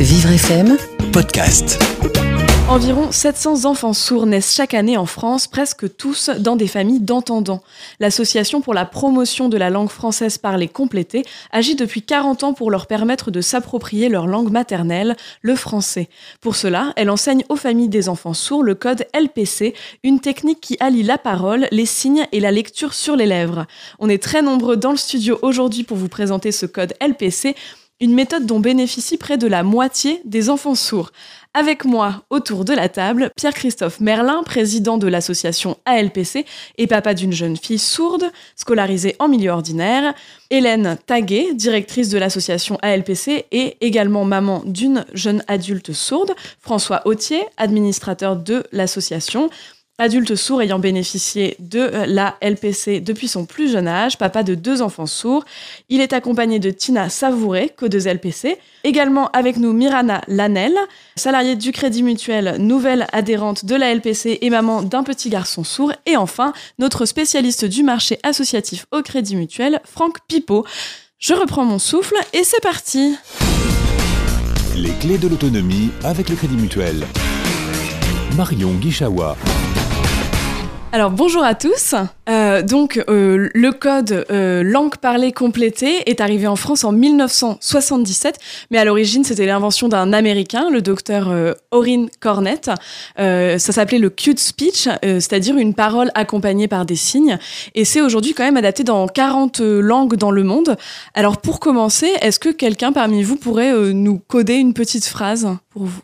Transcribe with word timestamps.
Vivre 0.00 0.30
FM 0.30 0.76
Podcast. 1.12 1.76
Environ 2.68 3.10
700 3.10 3.64
enfants 3.64 3.92
sourds 3.92 4.26
naissent 4.26 4.54
chaque 4.54 4.72
année 4.72 4.96
en 4.96 5.06
France, 5.06 5.48
presque 5.48 5.96
tous 5.96 6.30
dans 6.38 6.54
des 6.54 6.68
familles 6.68 7.00
d'entendants. 7.00 7.64
L'association 7.98 8.60
pour 8.60 8.74
la 8.74 8.84
promotion 8.84 9.48
de 9.48 9.56
la 9.56 9.70
langue 9.70 9.88
française 9.88 10.38
parlée 10.38 10.68
complétée 10.68 11.24
agit 11.50 11.74
depuis 11.74 12.02
40 12.02 12.44
ans 12.44 12.52
pour 12.52 12.70
leur 12.70 12.86
permettre 12.86 13.32
de 13.32 13.40
s'approprier 13.40 14.08
leur 14.08 14.28
langue 14.28 14.52
maternelle, 14.52 15.16
le 15.42 15.56
français. 15.56 16.08
Pour 16.40 16.54
cela, 16.54 16.92
elle 16.94 17.10
enseigne 17.10 17.42
aux 17.48 17.56
familles 17.56 17.88
des 17.88 18.08
enfants 18.08 18.34
sourds 18.34 18.62
le 18.62 18.76
code 18.76 19.04
LPC, 19.20 19.74
une 20.04 20.20
technique 20.20 20.60
qui 20.60 20.76
allie 20.78 21.02
la 21.02 21.18
parole, 21.18 21.66
les 21.72 21.86
signes 21.86 22.28
et 22.30 22.38
la 22.38 22.52
lecture 22.52 22.94
sur 22.94 23.16
les 23.16 23.26
lèvres. 23.26 23.66
On 23.98 24.08
est 24.08 24.22
très 24.22 24.42
nombreux 24.42 24.76
dans 24.76 24.92
le 24.92 24.96
studio 24.96 25.40
aujourd'hui 25.42 25.82
pour 25.82 25.96
vous 25.96 26.08
présenter 26.08 26.52
ce 26.52 26.66
code 26.66 26.94
LPC 27.00 27.56
une 28.00 28.14
méthode 28.14 28.46
dont 28.46 28.60
bénéficie 28.60 29.16
près 29.16 29.38
de 29.38 29.46
la 29.46 29.62
moitié 29.62 30.20
des 30.24 30.50
enfants 30.50 30.74
sourds. 30.74 31.10
Avec 31.54 31.84
moi, 31.84 32.22
autour 32.30 32.64
de 32.64 32.72
la 32.72 32.88
table, 32.88 33.32
Pierre-Christophe 33.34 34.00
Merlin, 34.00 34.42
président 34.44 34.98
de 34.98 35.08
l'association 35.08 35.76
ALPC 35.86 36.44
et 36.76 36.86
papa 36.86 37.14
d'une 37.14 37.32
jeune 37.32 37.56
fille 37.56 37.78
sourde, 37.78 38.30
scolarisée 38.54 39.16
en 39.18 39.28
milieu 39.28 39.50
ordinaire, 39.50 40.14
Hélène 40.50 40.98
Taguet, 41.06 41.54
directrice 41.54 42.10
de 42.10 42.18
l'association 42.18 42.78
ALPC 42.82 43.46
et 43.50 43.76
également 43.80 44.24
maman 44.24 44.62
d'une 44.66 45.04
jeune 45.14 45.42
adulte 45.48 45.92
sourde, 45.92 46.34
François 46.60 47.02
Autier, 47.06 47.42
administrateur 47.56 48.36
de 48.36 48.62
l'association, 48.70 49.50
Adulte 50.00 50.36
sourd 50.36 50.62
ayant 50.62 50.78
bénéficié 50.78 51.56
de 51.58 51.80
euh, 51.80 52.06
la 52.06 52.36
LPC 52.40 53.00
depuis 53.00 53.26
son 53.26 53.46
plus 53.46 53.72
jeune 53.72 53.88
âge, 53.88 54.16
papa 54.16 54.44
de 54.44 54.54
deux 54.54 54.80
enfants 54.80 55.06
sourds. 55.06 55.44
Il 55.88 56.00
est 56.00 56.12
accompagné 56.12 56.60
de 56.60 56.70
Tina 56.70 57.08
Savouré, 57.08 57.72
codeuse 57.76 58.06
LPC. 58.06 58.58
Également 58.84 59.28
avec 59.32 59.56
nous 59.56 59.72
Mirana 59.72 60.20
Lanel, 60.28 60.72
salariée 61.16 61.56
du 61.56 61.72
Crédit 61.72 62.04
Mutuel, 62.04 62.58
nouvelle 62.60 63.08
adhérente 63.10 63.64
de 63.64 63.74
la 63.74 63.92
LPC 63.92 64.38
et 64.40 64.50
maman 64.50 64.82
d'un 64.82 65.02
petit 65.02 65.30
garçon 65.30 65.64
sourd. 65.64 65.92
Et 66.06 66.16
enfin, 66.16 66.52
notre 66.78 67.04
spécialiste 67.04 67.64
du 67.64 67.82
marché 67.82 68.20
associatif 68.22 68.86
au 68.92 69.02
Crédit 69.02 69.34
Mutuel, 69.34 69.80
Franck 69.84 70.18
Pipo. 70.28 70.64
Je 71.18 71.34
reprends 71.34 71.64
mon 71.64 71.80
souffle 71.80 72.14
et 72.32 72.44
c'est 72.44 72.62
parti 72.62 73.16
Les 74.76 74.92
clés 75.00 75.18
de 75.18 75.26
l'autonomie 75.26 75.90
avec 76.04 76.28
le 76.28 76.36
Crédit 76.36 76.56
Mutuel. 76.56 77.04
Marion 78.36 78.74
Guichawa. 78.74 79.36
Alors 80.90 81.10
bonjour 81.10 81.44
à 81.44 81.54
tous. 81.54 81.94
Euh, 82.30 82.62
donc 82.62 83.02
euh, 83.10 83.50
le 83.52 83.72
code 83.72 84.24
euh, 84.30 84.62
langue 84.62 84.96
parlée 84.96 85.32
complétée 85.32 86.08
est 86.08 86.22
arrivé 86.22 86.46
en 86.46 86.56
France 86.56 86.82
en 86.82 86.92
1977, 86.92 88.38
mais 88.70 88.78
à 88.78 88.86
l'origine 88.86 89.22
c'était 89.22 89.44
l'invention 89.44 89.88
d'un 89.88 90.14
Américain, 90.14 90.70
le 90.70 90.80
docteur 90.80 91.30
Orrin 91.72 92.06
Cornett. 92.20 92.70
ça 93.18 93.58
s'appelait 93.58 93.98
le 93.98 94.08
cute 94.08 94.40
speech, 94.40 94.88
c'est-à-dire 95.02 95.58
une 95.58 95.74
parole 95.74 96.10
accompagnée 96.14 96.68
par 96.68 96.86
des 96.86 96.96
signes, 96.96 97.38
et 97.74 97.84
c'est 97.84 98.00
aujourd'hui 98.00 98.32
quand 98.32 98.44
même 98.44 98.56
adapté 98.56 98.82
dans 98.82 99.06
40 99.08 99.60
langues 99.60 100.16
dans 100.16 100.30
le 100.30 100.42
monde. 100.42 100.76
Alors 101.12 101.36
pour 101.36 101.60
commencer, 101.60 102.10
est-ce 102.22 102.38
que 102.38 102.48
quelqu'un 102.48 102.92
parmi 102.92 103.22
vous 103.22 103.36
pourrait 103.36 103.72
nous 103.92 104.18
coder 104.18 104.54
une 104.54 104.72
petite 104.72 105.04
phrase? 105.04 105.48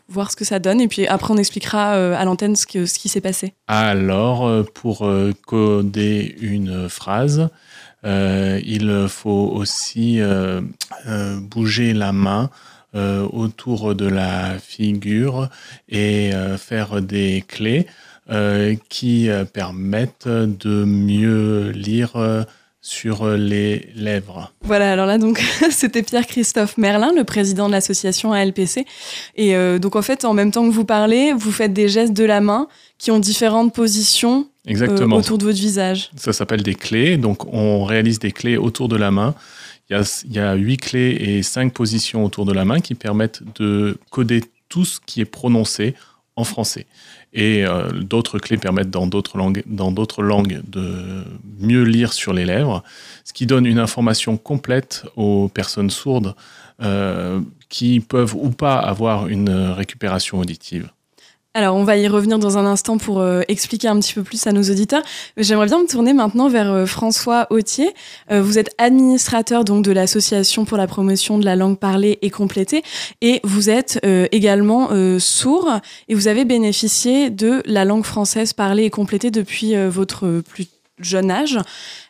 Voir 0.07 0.31
ce 0.31 0.35
que 0.35 0.45
ça 0.45 0.59
donne, 0.59 0.81
et 0.81 0.87
puis 0.87 1.07
après 1.07 1.33
on 1.33 1.37
expliquera 1.37 2.15
à 2.15 2.25
l'antenne 2.25 2.55
ce, 2.55 2.85
ce 2.85 2.99
qui 2.99 3.09
s'est 3.09 3.21
passé. 3.21 3.53
Alors 3.67 4.65
pour 4.73 5.09
coder 5.45 6.35
une 6.39 6.89
phrase, 6.89 7.49
euh, 8.05 8.59
il 8.63 9.07
faut 9.09 9.51
aussi 9.55 10.21
euh, 10.21 10.61
euh, 11.07 11.39
bouger 11.39 11.93
la 11.93 12.11
main 12.11 12.49
autour 13.33 13.93
de 13.93 14.07
la 14.07 14.57
figure 14.57 15.49
et 15.89 16.31
faire 16.57 17.01
des 17.01 17.43
clés 17.45 17.87
qui 18.87 19.29
permettent 19.51 20.29
de 20.29 20.85
mieux 20.85 21.71
lire 21.71 22.45
sur 22.87 23.27
les 23.27 23.89
lèvres. 23.95 24.53
Voilà, 24.61 24.91
alors 24.91 25.07
là 25.07 25.17
donc 25.17 25.39
c'était 25.71 26.03
Pierre-Christophe 26.03 26.77
Merlin, 26.77 27.11
le 27.15 27.23
président 27.23 27.67
de 27.67 27.71
l'association 27.71 28.31
ALPC. 28.31 28.85
Et 29.35 29.55
donc 29.79 29.95
en 29.95 30.03
fait, 30.03 30.23
en 30.23 30.33
même 30.33 30.51
temps 30.51 30.67
que 30.67 30.73
vous 30.73 30.85
parlez, 30.85 31.33
vous 31.33 31.51
faites 31.51 31.73
des 31.73 31.89
gestes 31.89 32.13
de 32.13 32.25
la 32.25 32.41
main 32.41 32.67
qui 32.97 33.09
ont 33.11 33.19
différentes 33.19 33.73
positions 33.73 34.47
Exactement. 34.67 35.17
autour 35.17 35.37
de 35.37 35.45
votre 35.45 35.57
visage. 35.57 36.09
Ça 36.15 36.33
s'appelle 36.33 36.63
des 36.63 36.75
clés. 36.75 37.17
Donc, 37.17 37.51
on 37.53 37.83
réalise 37.85 38.19
des 38.19 38.31
clés 38.31 38.57
autour 38.57 38.87
de 38.87 38.95
la 38.95 39.11
main. 39.11 39.35
Il 39.89 40.03
y 40.31 40.39
a, 40.39 40.55
huit 40.55 40.77
clés 40.77 41.17
et 41.19 41.43
cinq 41.43 41.73
positions 41.73 42.25
autour 42.25 42.45
de 42.45 42.53
la 42.53 42.65
main 42.65 42.79
qui 42.79 42.95
permettent 42.95 43.41
de 43.59 43.97
coder 44.09 44.43
tout 44.67 44.85
ce 44.85 44.99
qui 45.05 45.21
est 45.21 45.25
prononcé 45.25 45.93
en 46.35 46.43
français. 46.43 46.87
Et 47.37 47.65
euh, 47.65 47.91
d'autres 47.91 48.39
clés 48.39 48.57
permettent 48.57 48.89
dans 48.89 49.07
d'autres 49.07 49.37
langues, 49.37 49.61
de 49.67 51.25
mieux 51.59 51.83
lire 51.83 52.13
sur 52.13 52.31
les 52.31 52.45
lèvres, 52.45 52.81
ce 53.25 53.33
qui 53.33 53.45
donne 53.45 53.65
une 53.65 53.77
information 53.77 54.37
complète 54.37 55.03
aux 55.17 55.49
personnes 55.49 55.89
sourdes 55.89 56.33
euh, 56.81 57.41
qui 57.67 57.99
peuvent 57.99 58.35
ou 58.35 58.51
pas 58.51 58.77
avoir 58.77 59.27
une 59.27 59.49
récupération 59.49 60.39
auditive. 60.39 60.89
Alors, 61.57 61.77
on 61.77 61.85
va 61.85 61.95
y 61.95 62.05
revenir 62.09 62.37
dans 62.37 62.57
un 62.57 62.65
instant 62.65 62.97
pour 62.97 63.21
euh, 63.21 63.41
expliquer 63.47 63.87
un 63.87 63.97
petit 64.01 64.13
peu 64.13 64.23
plus 64.23 64.45
à 64.45 64.51
nos 64.51 64.63
auditeurs. 64.63 65.03
J'aimerais 65.37 65.67
bien 65.67 65.81
me 65.81 65.87
tourner 65.87 66.11
maintenant 66.11 66.49
vers 66.49 66.69
euh, 66.69 66.85
François 66.85 67.47
Autier. 67.49 67.93
Euh, 68.29 68.41
vous 68.41 68.59
êtes 68.59 68.75
administrateur 68.77 69.63
donc 69.63 69.85
de 69.85 69.93
l'association 69.93 70.65
pour 70.65 70.77
la 70.77 70.85
promotion 70.85 71.37
de 71.39 71.45
la 71.45 71.55
langue 71.55 71.79
parlée 71.79 72.19
et 72.21 72.29
complétée, 72.29 72.83
et 73.21 73.39
vous 73.45 73.69
êtes 73.69 74.01
également 74.33 74.89
sourd 75.19 75.71
et 76.09 76.15
vous 76.15 76.27
avez 76.27 76.43
bénéficié 76.43 77.29
de 77.29 77.63
la 77.65 77.85
langue 77.85 78.03
française 78.03 78.51
parlée 78.51 78.83
et 78.83 78.89
complétée 78.89 79.31
depuis 79.31 79.75
votre 79.87 80.41
plus 80.41 80.67
jeune 80.99 81.31
âge. 81.31 81.57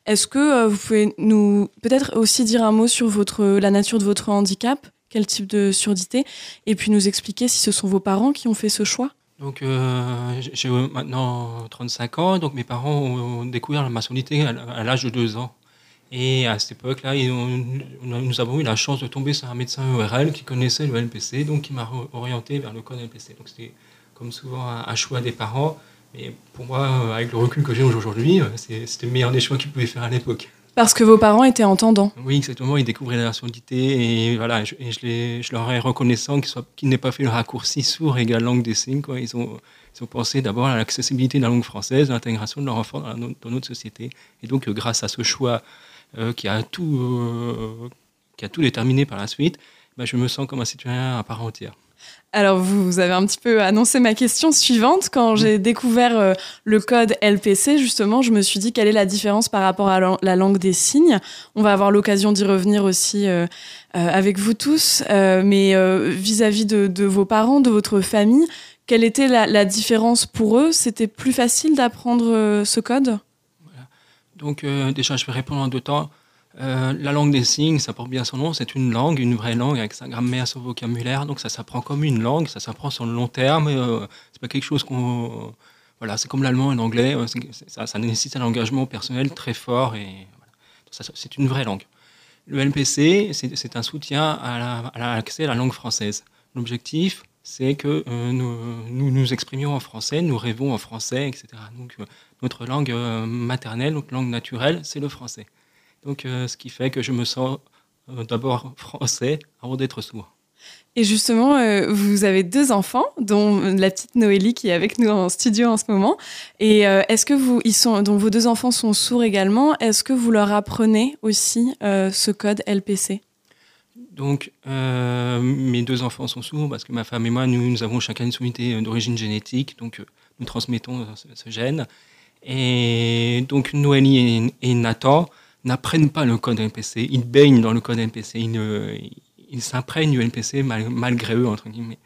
Est-ce 0.07 0.25
que 0.25 0.65
vous 0.65 0.77
pouvez 0.77 1.13
nous 1.19 1.69
peut-être 1.83 2.17
aussi 2.17 2.45
dire 2.45 2.63
un 2.63 2.71
mot 2.71 2.87
sur 2.87 3.07
votre 3.07 3.45
la 3.45 3.69
nature 3.69 3.99
de 3.99 4.05
votre 4.05 4.29
handicap, 4.29 4.87
quel 5.09 5.27
type 5.27 5.45
de 5.45 5.71
surdité, 5.71 6.25
et 6.65 6.73
puis 6.73 6.89
nous 6.89 7.07
expliquer 7.07 7.47
si 7.47 7.59
ce 7.59 7.71
sont 7.71 7.87
vos 7.87 7.99
parents 7.99 8.31
qui 8.31 8.47
ont 8.47 8.55
fait 8.55 8.69
ce 8.69 8.83
choix? 8.83 9.11
Donc, 9.39 9.61
euh, 9.61 10.41
j'ai 10.53 10.69
maintenant 10.69 11.67
35 11.69 12.19
ans, 12.19 12.39
donc 12.39 12.53
mes 12.53 12.63
parents 12.63 12.95
ont 13.01 13.45
découvert 13.45 13.83
la 13.83 13.89
maçonnité 13.89 14.41
à 14.43 14.83
l'âge 14.83 15.03
de 15.03 15.09
2 15.09 15.35
ans. 15.35 15.53
Et 16.11 16.47
à 16.47 16.57
cette 16.59 16.73
époque-là, 16.73 17.13
nous 18.01 18.41
avons 18.41 18.59
eu 18.59 18.63
la 18.63 18.75
chance 18.77 19.01
de 19.01 19.07
tomber 19.07 19.33
sur 19.33 19.49
un 19.49 19.55
médecin 19.55 19.83
ORL 19.95 20.31
qui 20.31 20.43
connaissait 20.43 20.87
le 20.87 20.97
LPC, 20.97 21.43
donc 21.43 21.63
qui 21.63 21.73
m'a 21.73 21.89
orienté 22.13 22.59
vers 22.59 22.71
le 22.73 22.81
code 22.81 22.99
LPC. 23.01 23.35
Donc, 23.37 23.49
c'était 23.49 23.73
comme 24.13 24.31
souvent 24.31 24.65
un, 24.65 24.95
choix 24.95 25.19
des 25.19 25.33
parents. 25.33 25.77
Mais 26.13 26.33
pour 26.53 26.65
moi, 26.65 27.13
avec 27.13 27.33
le 27.33 27.37
recul 27.37 27.63
que 27.63 27.73
j'ai 27.73 27.83
aujourd'hui, 27.83 28.39
c'était 28.55 29.05
le 29.05 29.11
meilleur 29.11 29.31
des 29.31 29.41
choix 29.41 29.57
qu'ils 29.57 29.71
pouvaient 29.71 29.87
faire 29.87 30.03
à 30.03 30.09
l'époque. 30.09 30.49
Parce 30.75 30.93
que 30.93 31.05
vos 31.05 31.17
parents 31.17 31.45
étaient 31.45 31.63
entendants. 31.63 32.11
Oui, 32.25 32.35
exactement. 32.35 32.75
Ils 32.75 32.83
découvraient 32.83 33.15
la 33.15 33.31
surdité 33.31 34.31
et 34.31 34.35
voilà, 34.35 34.65
je, 34.65 34.75
je, 34.79 35.51
leur 35.53 35.71
ai 35.71 35.79
reconnaissant 35.79 36.41
qu'ils 36.75 36.89
n'aient 36.89 36.97
pas 36.97 37.13
fait 37.13 37.23
le 37.23 37.29
raccourci 37.29 37.81
sourd 37.81 38.17
égale 38.17 38.43
langue 38.43 38.61
des 38.61 38.73
signes. 38.73 39.01
Ils, 39.17 39.37
ont, 39.37 39.57
ils 39.95 40.03
ont 40.03 40.07
pensé 40.07 40.41
d'abord 40.41 40.65
à 40.67 40.75
l'accessibilité 40.75 41.37
de 41.37 41.43
la 41.43 41.49
langue 41.49 41.63
française, 41.63 42.11
à 42.11 42.13
l'intégration 42.13 42.59
de 42.59 42.65
leur 42.65 42.75
enfant 42.75 42.99
dans, 42.99 43.49
notre 43.49 43.67
société. 43.67 44.09
Et 44.43 44.47
donc, 44.47 44.69
grâce 44.69 45.01
à 45.03 45.07
ce 45.07 45.23
choix 45.23 45.61
euh, 46.17 46.33
qui, 46.33 46.49
a 46.49 46.61
tout, 46.61 46.99
euh, 46.99 47.89
qui 48.35 48.43
a 48.43 48.49
tout 48.49 48.61
déterminé 48.61 49.05
par 49.05 49.17
la 49.17 49.27
suite, 49.27 49.57
bah, 49.97 50.03
je 50.03 50.17
me 50.17 50.27
sens 50.27 50.45
comme 50.45 50.59
un 50.59 50.65
citoyen 50.65 51.17
à 51.17 51.23
part 51.23 51.41
entière. 51.41 51.73
Alors, 52.35 52.57
vous 52.57 52.99
avez 52.99 53.13
un 53.13 53.25
petit 53.25 53.37
peu 53.37 53.61
annoncé 53.61 54.01
ma 54.01 54.13
question 54.13 54.51
suivante. 54.51 55.07
Quand 55.09 55.37
j'ai 55.37 55.57
découvert 55.57 56.19
euh, 56.19 56.33
le 56.65 56.81
code 56.81 57.15
LPC, 57.21 57.77
justement, 57.77 58.21
je 58.21 58.31
me 58.31 58.41
suis 58.41 58.59
dit 58.59 58.73
quelle 58.73 58.89
est 58.89 58.91
la 58.91 59.05
différence 59.05 59.47
par 59.47 59.61
rapport 59.61 59.87
à 59.87 60.17
la 60.21 60.35
langue 60.35 60.57
des 60.57 60.73
signes. 60.73 61.19
On 61.55 61.63
va 61.63 61.71
avoir 61.71 61.91
l'occasion 61.91 62.33
d'y 62.33 62.43
revenir 62.43 62.83
aussi 62.83 63.25
euh, 63.25 63.45
euh, 63.95 64.09
avec 64.09 64.37
vous 64.37 64.53
tous. 64.53 65.01
mais 65.09 65.75
vis-à-vis 66.09 66.65
de, 66.65 67.05
vos 67.05 67.23
parents, 67.23 67.61
de 67.61 67.69
votre 67.69 68.01
famille, 68.01 68.45
quelle 68.85 69.05
était 69.05 69.29
la, 69.29 69.63
différence 69.63 70.25
pour 70.25 70.59
eux? 70.59 70.73
C'était 70.73 71.07
plus 71.07 71.31
facile 71.31 71.73
d'apprendre 71.73 72.63
ce 72.65 72.79
code? 72.81 73.19
Donc, 74.35 74.65
déjà, 74.93 75.15
je 75.15 75.25
vais 75.25 75.31
répondre 75.31 75.61
en 75.61 75.69
deux 75.69 75.79
temps. 75.79 76.09
Euh, 76.61 76.93
la 76.97 77.11
langue 77.11 77.31
des 77.31 77.43
signes, 77.43 77.79
ça 77.79 77.91
porte 77.91 78.09
bien 78.09 78.23
son 78.23 78.37
nom, 78.37 78.53
c'est 78.53 78.75
une 78.75 78.93
langue, 78.93 79.19
une 79.19 79.35
vraie 79.35 79.55
langue 79.55 79.77
avec 79.77 79.93
sa 79.93 80.07
grammaire, 80.07 80.47
son 80.47 80.61
vocabulaire, 80.61 81.25
donc 81.25 81.41
ça 81.41 81.49
s'apprend 81.49 81.81
comme 81.81 82.03
une 82.03 82.21
langue, 82.21 82.47
ça 82.47 82.61
s'apprend 82.61 82.89
sur 82.89 83.05
le 83.05 83.11
long 83.11 83.27
terme, 83.27 83.67
euh, 83.67 84.07
c'est 84.31 84.39
pas 84.39 84.47
quelque 84.47 84.63
chose 84.63 84.83
qu'on... 84.83 85.53
voilà, 85.99 86.15
c'est 86.15 86.29
comme 86.29 86.43
l'allemand 86.43 86.71
et 86.71 86.75
l'anglais, 86.75 87.13
euh, 87.13 87.25
ça, 87.67 87.99
nécessite 87.99 88.37
un 88.37 88.41
engagement 88.41 88.85
personnel 88.85 89.31
très 89.31 89.53
fort 89.53 89.95
et 89.95 90.27
c'est 90.91 91.35
une 91.37 91.47
vraie 91.47 91.65
langue. 91.65 91.83
Le 92.47 92.63
LPC, 92.63 93.31
c'est 93.33 93.75
un 93.75 93.81
soutien 93.81 94.31
à 94.31 94.91
l'accès 94.97 95.43
à, 95.43 95.47
la 95.47 95.55
langue 95.55 95.73
française. 95.73 96.23
L'objectif, 96.53 97.23
c'est 97.43 97.75
que 97.75 98.05
nous, 98.31 99.11
nous, 99.11 99.33
exprimions 99.33 99.73
en 99.73 99.79
français, 99.81 100.21
nous 100.21 100.37
rêvons 100.37 100.71
en 100.71 100.77
français, 100.77 101.27
etc. 101.27 101.47
Donc 101.77 101.97
notre 102.43 102.65
langue 102.65 102.93
maternelle, 103.25 103.93
notre 103.93 104.13
langue 104.13 104.29
naturelle, 104.29 104.79
c'est 104.83 105.01
le 105.01 105.09
français. 105.09 105.47
Donc, 106.05 106.25
euh, 106.25 106.47
ce 106.47 106.55
qui 106.55 106.69
fait 106.69 106.91
que 106.91 107.01
je 107.01 107.11
me 107.11 107.25
sens 107.25 107.59
euh, 108.09 108.23
d'abord 108.23 108.73
français 108.77 109.39
avant 109.61 109.75
d'être 109.75 110.01
sourd. 110.01 110.35
Et 110.97 111.03
justement, 111.03 111.57
euh, 111.57 111.91
vous 111.91 112.23
avez 112.23 112.43
deux 112.43 112.71
enfants, 112.71 113.05
dont 113.19 113.59
la 113.59 113.91
petite 113.91 114.15
Noélie 114.15 114.53
qui 114.53 114.69
est 114.69 114.71
avec 114.71 114.97
nous 114.97 115.09
en 115.09 115.27
studio 115.27 115.67
en 115.67 115.75
ce 115.75 115.83
moment. 115.89 116.17
Et 116.61 116.87
euh, 116.87 117.01
est-ce 117.09 117.25
que 117.25 117.33
vous, 117.33 117.59
ils 117.65 117.73
sont, 117.73 118.01
dont 118.01 118.15
vos 118.15 118.29
deux 118.29 118.47
enfants 118.47 118.71
sont 118.71 118.93
sourds 118.93 119.23
également, 119.23 119.77
est-ce 119.79 120.05
que 120.05 120.13
vous 120.13 120.31
leur 120.31 120.53
apprenez 120.53 121.17
aussi 121.21 121.73
euh, 121.83 122.11
ce 122.11 122.31
code 122.31 122.63
LPC 122.65 123.21
Donc, 124.13 124.51
mes 124.65 125.81
deux 125.81 126.01
enfants 126.01 126.27
sont 126.27 126.41
sourds 126.41 126.69
parce 126.69 126.85
que 126.85 126.93
ma 126.93 127.03
femme 127.03 127.25
et 127.25 127.29
moi, 127.29 127.45
nous, 127.45 127.69
nous 127.69 127.83
avons 127.83 127.99
chacun 127.99 128.23
une 128.23 128.31
sourdité 128.31 128.79
d'origine 128.81 129.17
génétique, 129.17 129.77
donc 129.77 130.01
nous 130.39 130.45
transmettons 130.45 131.05
ce, 131.15 131.49
gène. 131.49 131.87
Et 132.41 133.43
donc, 133.49 133.73
Noélie 133.73 134.53
et, 134.61 134.73
Nathan 134.75 135.27
n'apprennent 135.65 136.09
pas 136.09 136.25
le 136.25 136.37
code 136.37 136.59
LPC, 136.59 137.07
ils 137.11 137.25
baignent 137.25 137.61
dans 137.61 137.73
le 137.73 137.81
code 137.81 137.97
ne 137.97 138.97
ils 139.49 139.61
s'imprègnent 139.61 140.11
du 140.11 140.21
NPC 140.21 140.63
malgré 140.63 141.35
eux, 141.35 141.47
entre 141.47 141.69
guillemets. 141.69 141.99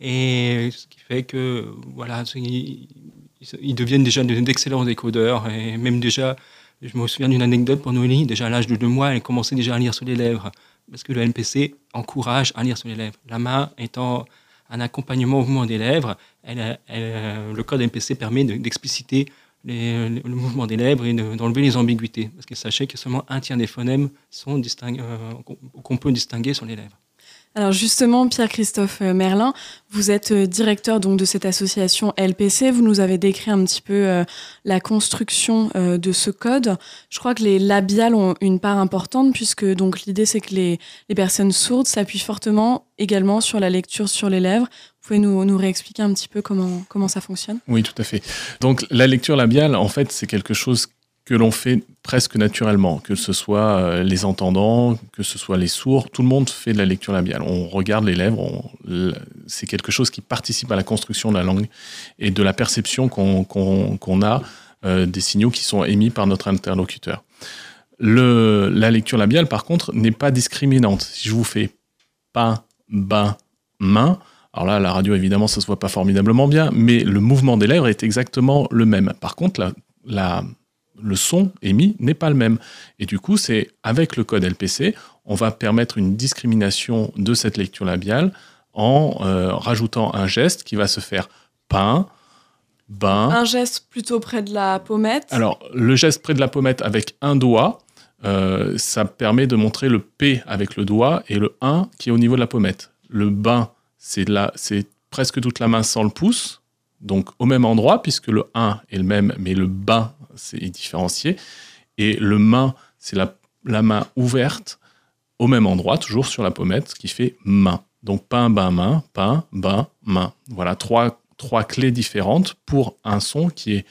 Et 0.00 0.70
ce 0.72 0.86
qui 0.86 0.98
fait 1.00 1.22
que, 1.22 1.66
voilà, 1.94 2.24
ils, 2.34 3.74
deviennent 3.74 4.04
déjà 4.04 4.24
d'excellents 4.24 4.84
décodeurs. 4.84 5.48
Et 5.50 5.76
même 5.76 6.00
déjà, 6.00 6.36
je 6.82 6.96
me 6.96 7.06
souviens 7.06 7.28
d'une 7.28 7.42
anecdote 7.42 7.82
pour 7.82 7.92
Noélie, 7.92 8.26
déjà 8.26 8.46
à 8.46 8.50
l'âge 8.50 8.66
de 8.66 8.76
deux 8.76 8.88
mois, 8.88 9.14
elle 9.14 9.22
commençait 9.22 9.54
déjà 9.54 9.74
à 9.74 9.78
lire 9.78 9.94
sur 9.94 10.04
les 10.04 10.16
lèvres. 10.16 10.50
Parce 10.90 11.02
que 11.02 11.12
le 11.12 11.22
NPC 11.22 11.74
encourage 11.92 12.52
à 12.56 12.62
lire 12.62 12.76
sur 12.76 12.88
les 12.88 12.94
lèvres. 12.94 13.16
La 13.28 13.38
main 13.38 13.70
étant 13.78 14.26
un 14.68 14.80
accompagnement 14.80 15.38
au 15.38 15.40
mouvement 15.40 15.66
des 15.66 15.78
lèvres, 15.78 16.16
le 16.46 17.62
code 17.62 17.80
NPC 17.80 18.14
permet 18.16 18.44
d'expliciter 18.44 19.26
le 19.66 20.34
mouvement 20.34 20.66
des 20.66 20.76
lèvres 20.76 21.04
et 21.04 21.12
d'enlever 21.12 21.62
les 21.62 21.76
ambiguïtés. 21.76 22.30
Parce 22.34 22.46
que 22.46 22.54
sachez 22.54 22.86
que 22.86 22.96
seulement 22.96 23.24
un 23.28 23.40
tiers 23.40 23.56
des 23.56 23.66
phonèmes 23.66 24.10
sont 24.30 24.60
euh, 24.82 25.32
qu'on 25.82 25.96
peut 25.96 26.12
distinguer 26.12 26.54
sur 26.54 26.66
les 26.66 26.76
lèvres. 26.76 26.96
Alors 27.54 27.72
justement, 27.72 28.28
Pierre-Christophe 28.28 29.00
euh, 29.00 29.14
Merlin, 29.14 29.54
vous 29.90 30.10
êtes 30.10 30.30
euh, 30.30 30.46
directeur 30.46 31.00
donc 31.00 31.18
de 31.18 31.24
cette 31.24 31.46
association 31.46 32.12
LPC. 32.18 32.70
Vous 32.70 32.82
nous 32.82 33.00
avez 33.00 33.16
décrit 33.16 33.50
un 33.50 33.64
petit 33.64 33.80
peu 33.80 34.24
la 34.64 34.80
construction 34.80 35.70
de 35.74 36.12
ce 36.12 36.30
code. 36.30 36.76
Je 37.10 37.18
crois 37.18 37.34
que 37.34 37.42
les 37.42 37.58
labiales 37.58 38.14
ont 38.14 38.34
une 38.40 38.60
part 38.60 38.78
importante 38.78 39.32
puisque 39.32 39.64
donc 39.64 40.02
l'idée 40.02 40.26
c'est 40.26 40.40
que 40.40 40.54
les, 40.54 40.78
les 41.08 41.14
personnes 41.14 41.52
sourdes 41.52 41.86
s'appuient 41.86 42.18
fortement 42.18 42.86
également 42.98 43.40
sur 43.40 43.58
la 43.58 43.70
lecture 43.70 44.08
sur 44.08 44.28
les 44.28 44.40
lèvres 44.40 44.68
pouvez 45.06 45.18
nous, 45.18 45.56
réexpliquer 45.56 46.02
un 46.02 46.12
petit 46.12 46.28
peu 46.28 46.42
comment, 46.42 47.08
ça 47.08 47.20
fonctionne? 47.20 47.58
Oui, 47.68 47.82
tout 47.82 47.94
à 47.98 48.04
fait. 48.04 48.22
Donc 48.60 48.84
la 48.90 49.06
lecture 49.06 49.36
labiale, 49.36 49.76
en 49.76 49.88
fait, 49.88 50.12
c'est 50.12 50.26
quelque 50.26 50.54
chose 50.54 50.88
que 51.24 51.34
l'on 51.34 51.50
fait 51.50 51.82
presque 52.04 52.36
naturellement, 52.36 52.98
que 52.98 53.16
ce 53.16 53.32
soit 53.32 53.80
euh, 53.80 54.02
les 54.04 54.24
entendants, 54.24 54.96
que 55.12 55.24
ce 55.24 55.38
soit 55.38 55.56
les 55.56 55.66
sourds, 55.66 56.08
tout 56.10 56.22
le 56.22 56.28
monde 56.28 56.48
fait 56.48 56.72
de 56.72 56.78
la 56.78 56.84
lecture 56.84 57.12
labiale. 57.12 57.42
On 57.42 57.66
regarde 57.68 58.04
les 58.04 58.14
lèvres, 58.14 58.70
c'est 59.48 59.66
quelque 59.66 59.90
chose 59.90 60.10
qui 60.10 60.20
participe 60.20 60.70
à 60.70 60.76
la 60.76 60.84
construction 60.84 61.32
de 61.32 61.36
la 61.36 61.42
langue 61.42 61.66
et 62.20 62.30
de 62.30 62.42
la 62.44 62.52
perception 62.52 63.08
qu'on 63.08 64.22
a 64.22 64.42
euh, 64.84 65.06
des 65.06 65.20
signaux 65.20 65.50
qui 65.50 65.64
sont 65.64 65.82
émis 65.82 66.10
par 66.10 66.28
notre 66.28 66.46
interlocuteur. 66.46 67.24
La 67.98 68.90
lecture 68.90 69.18
labiale, 69.18 69.48
par 69.48 69.64
contre, 69.64 69.92
n'est 69.94 70.12
pas 70.12 70.30
discriminante. 70.30 71.02
Si 71.02 71.28
je 71.28 71.34
vous 71.34 71.44
fais 71.44 71.70
pain, 72.32 72.62
bain, 72.88 73.36
main, 73.80 74.20
alors 74.56 74.66
là, 74.66 74.80
la 74.80 74.90
radio, 74.90 75.14
évidemment, 75.14 75.48
ça 75.48 75.60
se 75.60 75.66
voit 75.66 75.78
pas 75.78 75.88
formidablement 75.88 76.48
bien, 76.48 76.70
mais 76.72 77.00
le 77.00 77.20
mouvement 77.20 77.58
des 77.58 77.66
lèvres 77.66 77.88
est 77.88 78.02
exactement 78.02 78.66
le 78.70 78.86
même. 78.86 79.12
Par 79.20 79.36
contre, 79.36 79.74
le 80.06 81.16
son 81.16 81.52
émis 81.60 81.94
n'est 81.98 82.14
pas 82.14 82.30
le 82.30 82.36
même. 82.36 82.58
Et 82.98 83.04
du 83.04 83.18
coup, 83.18 83.36
c'est 83.36 83.70
avec 83.82 84.16
le 84.16 84.24
code 84.24 84.44
LPC, 84.44 84.94
on 85.26 85.34
va 85.34 85.50
permettre 85.50 85.98
une 85.98 86.16
discrimination 86.16 87.12
de 87.16 87.34
cette 87.34 87.58
lecture 87.58 87.84
labiale 87.84 88.32
en 88.72 89.18
euh, 89.20 89.52
rajoutant 89.52 90.14
un 90.14 90.26
geste 90.26 90.64
qui 90.64 90.74
va 90.74 90.86
se 90.86 91.00
faire 91.00 91.28
pain, 91.68 92.06
bain. 92.88 93.28
Un 93.28 93.44
geste 93.44 93.88
plutôt 93.90 94.20
près 94.20 94.40
de 94.40 94.54
la 94.54 94.78
pommette. 94.78 95.26
Alors, 95.32 95.58
le 95.74 95.96
geste 95.96 96.22
près 96.22 96.32
de 96.32 96.40
la 96.40 96.48
pommette 96.48 96.80
avec 96.80 97.16
un 97.20 97.36
doigt, 97.36 97.80
euh, 98.24 98.78
ça 98.78 99.04
permet 99.04 99.46
de 99.46 99.56
montrer 99.56 99.90
le 99.90 99.98
P 100.00 100.42
avec 100.46 100.76
le 100.76 100.86
doigt 100.86 101.24
et 101.28 101.38
le 101.38 101.56
1 101.60 101.88
qui 101.98 102.08
est 102.08 102.12
au 102.12 102.18
niveau 102.18 102.36
de 102.36 102.40
la 102.40 102.46
pommette. 102.46 102.92
Le 103.10 103.28
bain 103.28 103.70
c'est 104.06 104.86
presque 105.10 105.40
toute 105.40 105.58
la 105.58 105.68
main 105.68 105.82
sans 105.82 106.04
le 106.04 106.10
pouce, 106.10 106.62
donc 107.00 107.30
au 107.38 107.46
même 107.46 107.64
endroit, 107.64 108.02
puisque 108.02 108.28
le 108.28 108.44
1 108.54 108.80
est 108.90 108.96
le 108.96 109.02
même, 109.02 109.34
mais 109.38 109.54
le 109.54 109.66
bas 109.66 110.16
c'est 110.36 110.60
différencié. 110.70 111.36
Et 111.98 112.16
le 112.16 112.38
main, 112.38 112.74
c'est 112.98 113.16
la, 113.16 113.34
la, 113.64 113.82
main 113.82 114.06
ouverte 114.16 114.78
au 115.38 115.46
même 115.46 115.66
endroit, 115.66 115.98
toujours 115.98 116.26
sur 116.26 116.42
la 116.42 116.50
pommette, 116.50 116.90
ce 116.90 116.94
qui 116.94 117.08
fait 117.08 117.36
main. 117.44 117.82
Donc 118.02 118.26
pain, 118.26 118.50
bain, 118.50 118.70
main, 118.70 119.02
pain, 119.12 119.44
bain, 119.52 119.88
main. 120.04 120.32
Voilà 120.48 120.76
trois, 120.76 121.20
trois 121.36 121.64
clés 121.64 121.90
différentes 121.90 122.54
pour 122.66 122.96
un 123.02 123.20
son 123.20 123.48
qui 123.48 123.74
est 123.74 123.86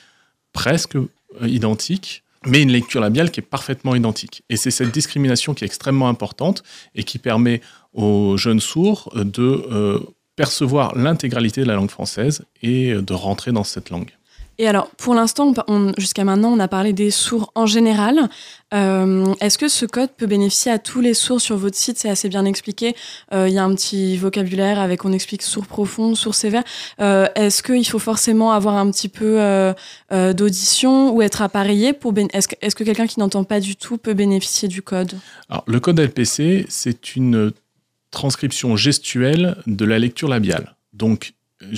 presque 0.53 0.95
euh, 0.95 1.09
identique, 1.41 2.23
mais 2.45 2.61
une 2.61 2.71
lecture 2.71 3.01
labiale 3.01 3.31
qui 3.31 3.39
est 3.39 3.43
parfaitement 3.43 3.95
identique. 3.95 4.43
Et 4.49 4.57
c'est 4.57 4.71
cette 4.71 4.91
discrimination 4.91 5.53
qui 5.53 5.63
est 5.63 5.67
extrêmement 5.67 6.09
importante 6.09 6.63
et 6.93 7.03
qui 7.03 7.19
permet 7.19 7.61
aux 7.93 8.37
jeunes 8.37 8.59
sourds 8.59 9.11
de 9.15 9.65
euh, 9.71 9.99
percevoir 10.35 10.95
l'intégralité 10.95 11.61
de 11.61 11.67
la 11.67 11.75
langue 11.75 11.89
française 11.89 12.43
et 12.61 12.93
de 12.93 13.13
rentrer 13.13 13.51
dans 13.51 13.63
cette 13.63 13.89
langue. 13.89 14.11
Et 14.57 14.67
alors, 14.67 14.89
pour 14.91 15.15
l'instant, 15.15 15.53
jusqu'à 15.97 16.23
maintenant, 16.23 16.51
on 16.53 16.59
a 16.59 16.67
parlé 16.67 16.93
des 16.93 17.11
sourds 17.11 17.51
en 17.55 17.65
général. 17.65 18.29
Euh, 18.73 19.33
est-ce 19.41 19.57
que 19.57 19.67
ce 19.67 19.85
code 19.85 20.11
peut 20.11 20.27
bénéficier 20.27 20.71
à 20.71 20.79
tous 20.79 21.01
les 21.01 21.13
sourds 21.13 21.41
sur 21.41 21.57
votre 21.57 21.75
site? 21.75 21.97
C'est 21.97 22.09
assez 22.09 22.29
bien 22.29 22.45
expliqué. 22.45 22.95
Euh, 23.33 23.49
il 23.49 23.53
y 23.53 23.57
a 23.57 23.63
un 23.63 23.75
petit 23.75 24.17
vocabulaire 24.17 24.79
avec 24.79 25.03
on 25.03 25.11
explique 25.11 25.41
sourd 25.41 25.65
profond, 25.65 26.15
sourd 26.15 26.35
sévère. 26.35 26.63
Euh, 27.01 27.27
est-ce 27.35 27.63
qu'il 27.63 27.85
faut 27.87 27.99
forcément 27.99 28.51
avoir 28.51 28.75
un 28.75 28.89
petit 28.91 29.09
peu 29.09 29.39
d'audition 30.11 31.13
ou 31.13 31.21
être 31.21 31.41
appareillé 31.41 31.93
pour 31.93 32.13
Est-ce 32.33 32.47
que, 32.47 32.55
que 32.55 32.83
quelqu'un 32.83 33.07
qui 33.07 33.19
n'entend 33.19 33.43
pas 33.43 33.59
du 33.59 33.75
tout 33.75 33.97
peut 33.97 34.13
bénéficier 34.13 34.67
du 34.67 34.81
code? 34.81 35.13
Alors, 35.49 35.63
le 35.67 35.79
code 35.79 35.99
LPC, 35.99 36.65
c'est 36.69 37.15
une 37.15 37.51
transcription 38.11 38.77
gestuelle 38.77 39.57
de 39.67 39.85
la 39.85 39.99
lecture 39.99 40.29
labiale. 40.29 40.75
Donc, 40.93 41.33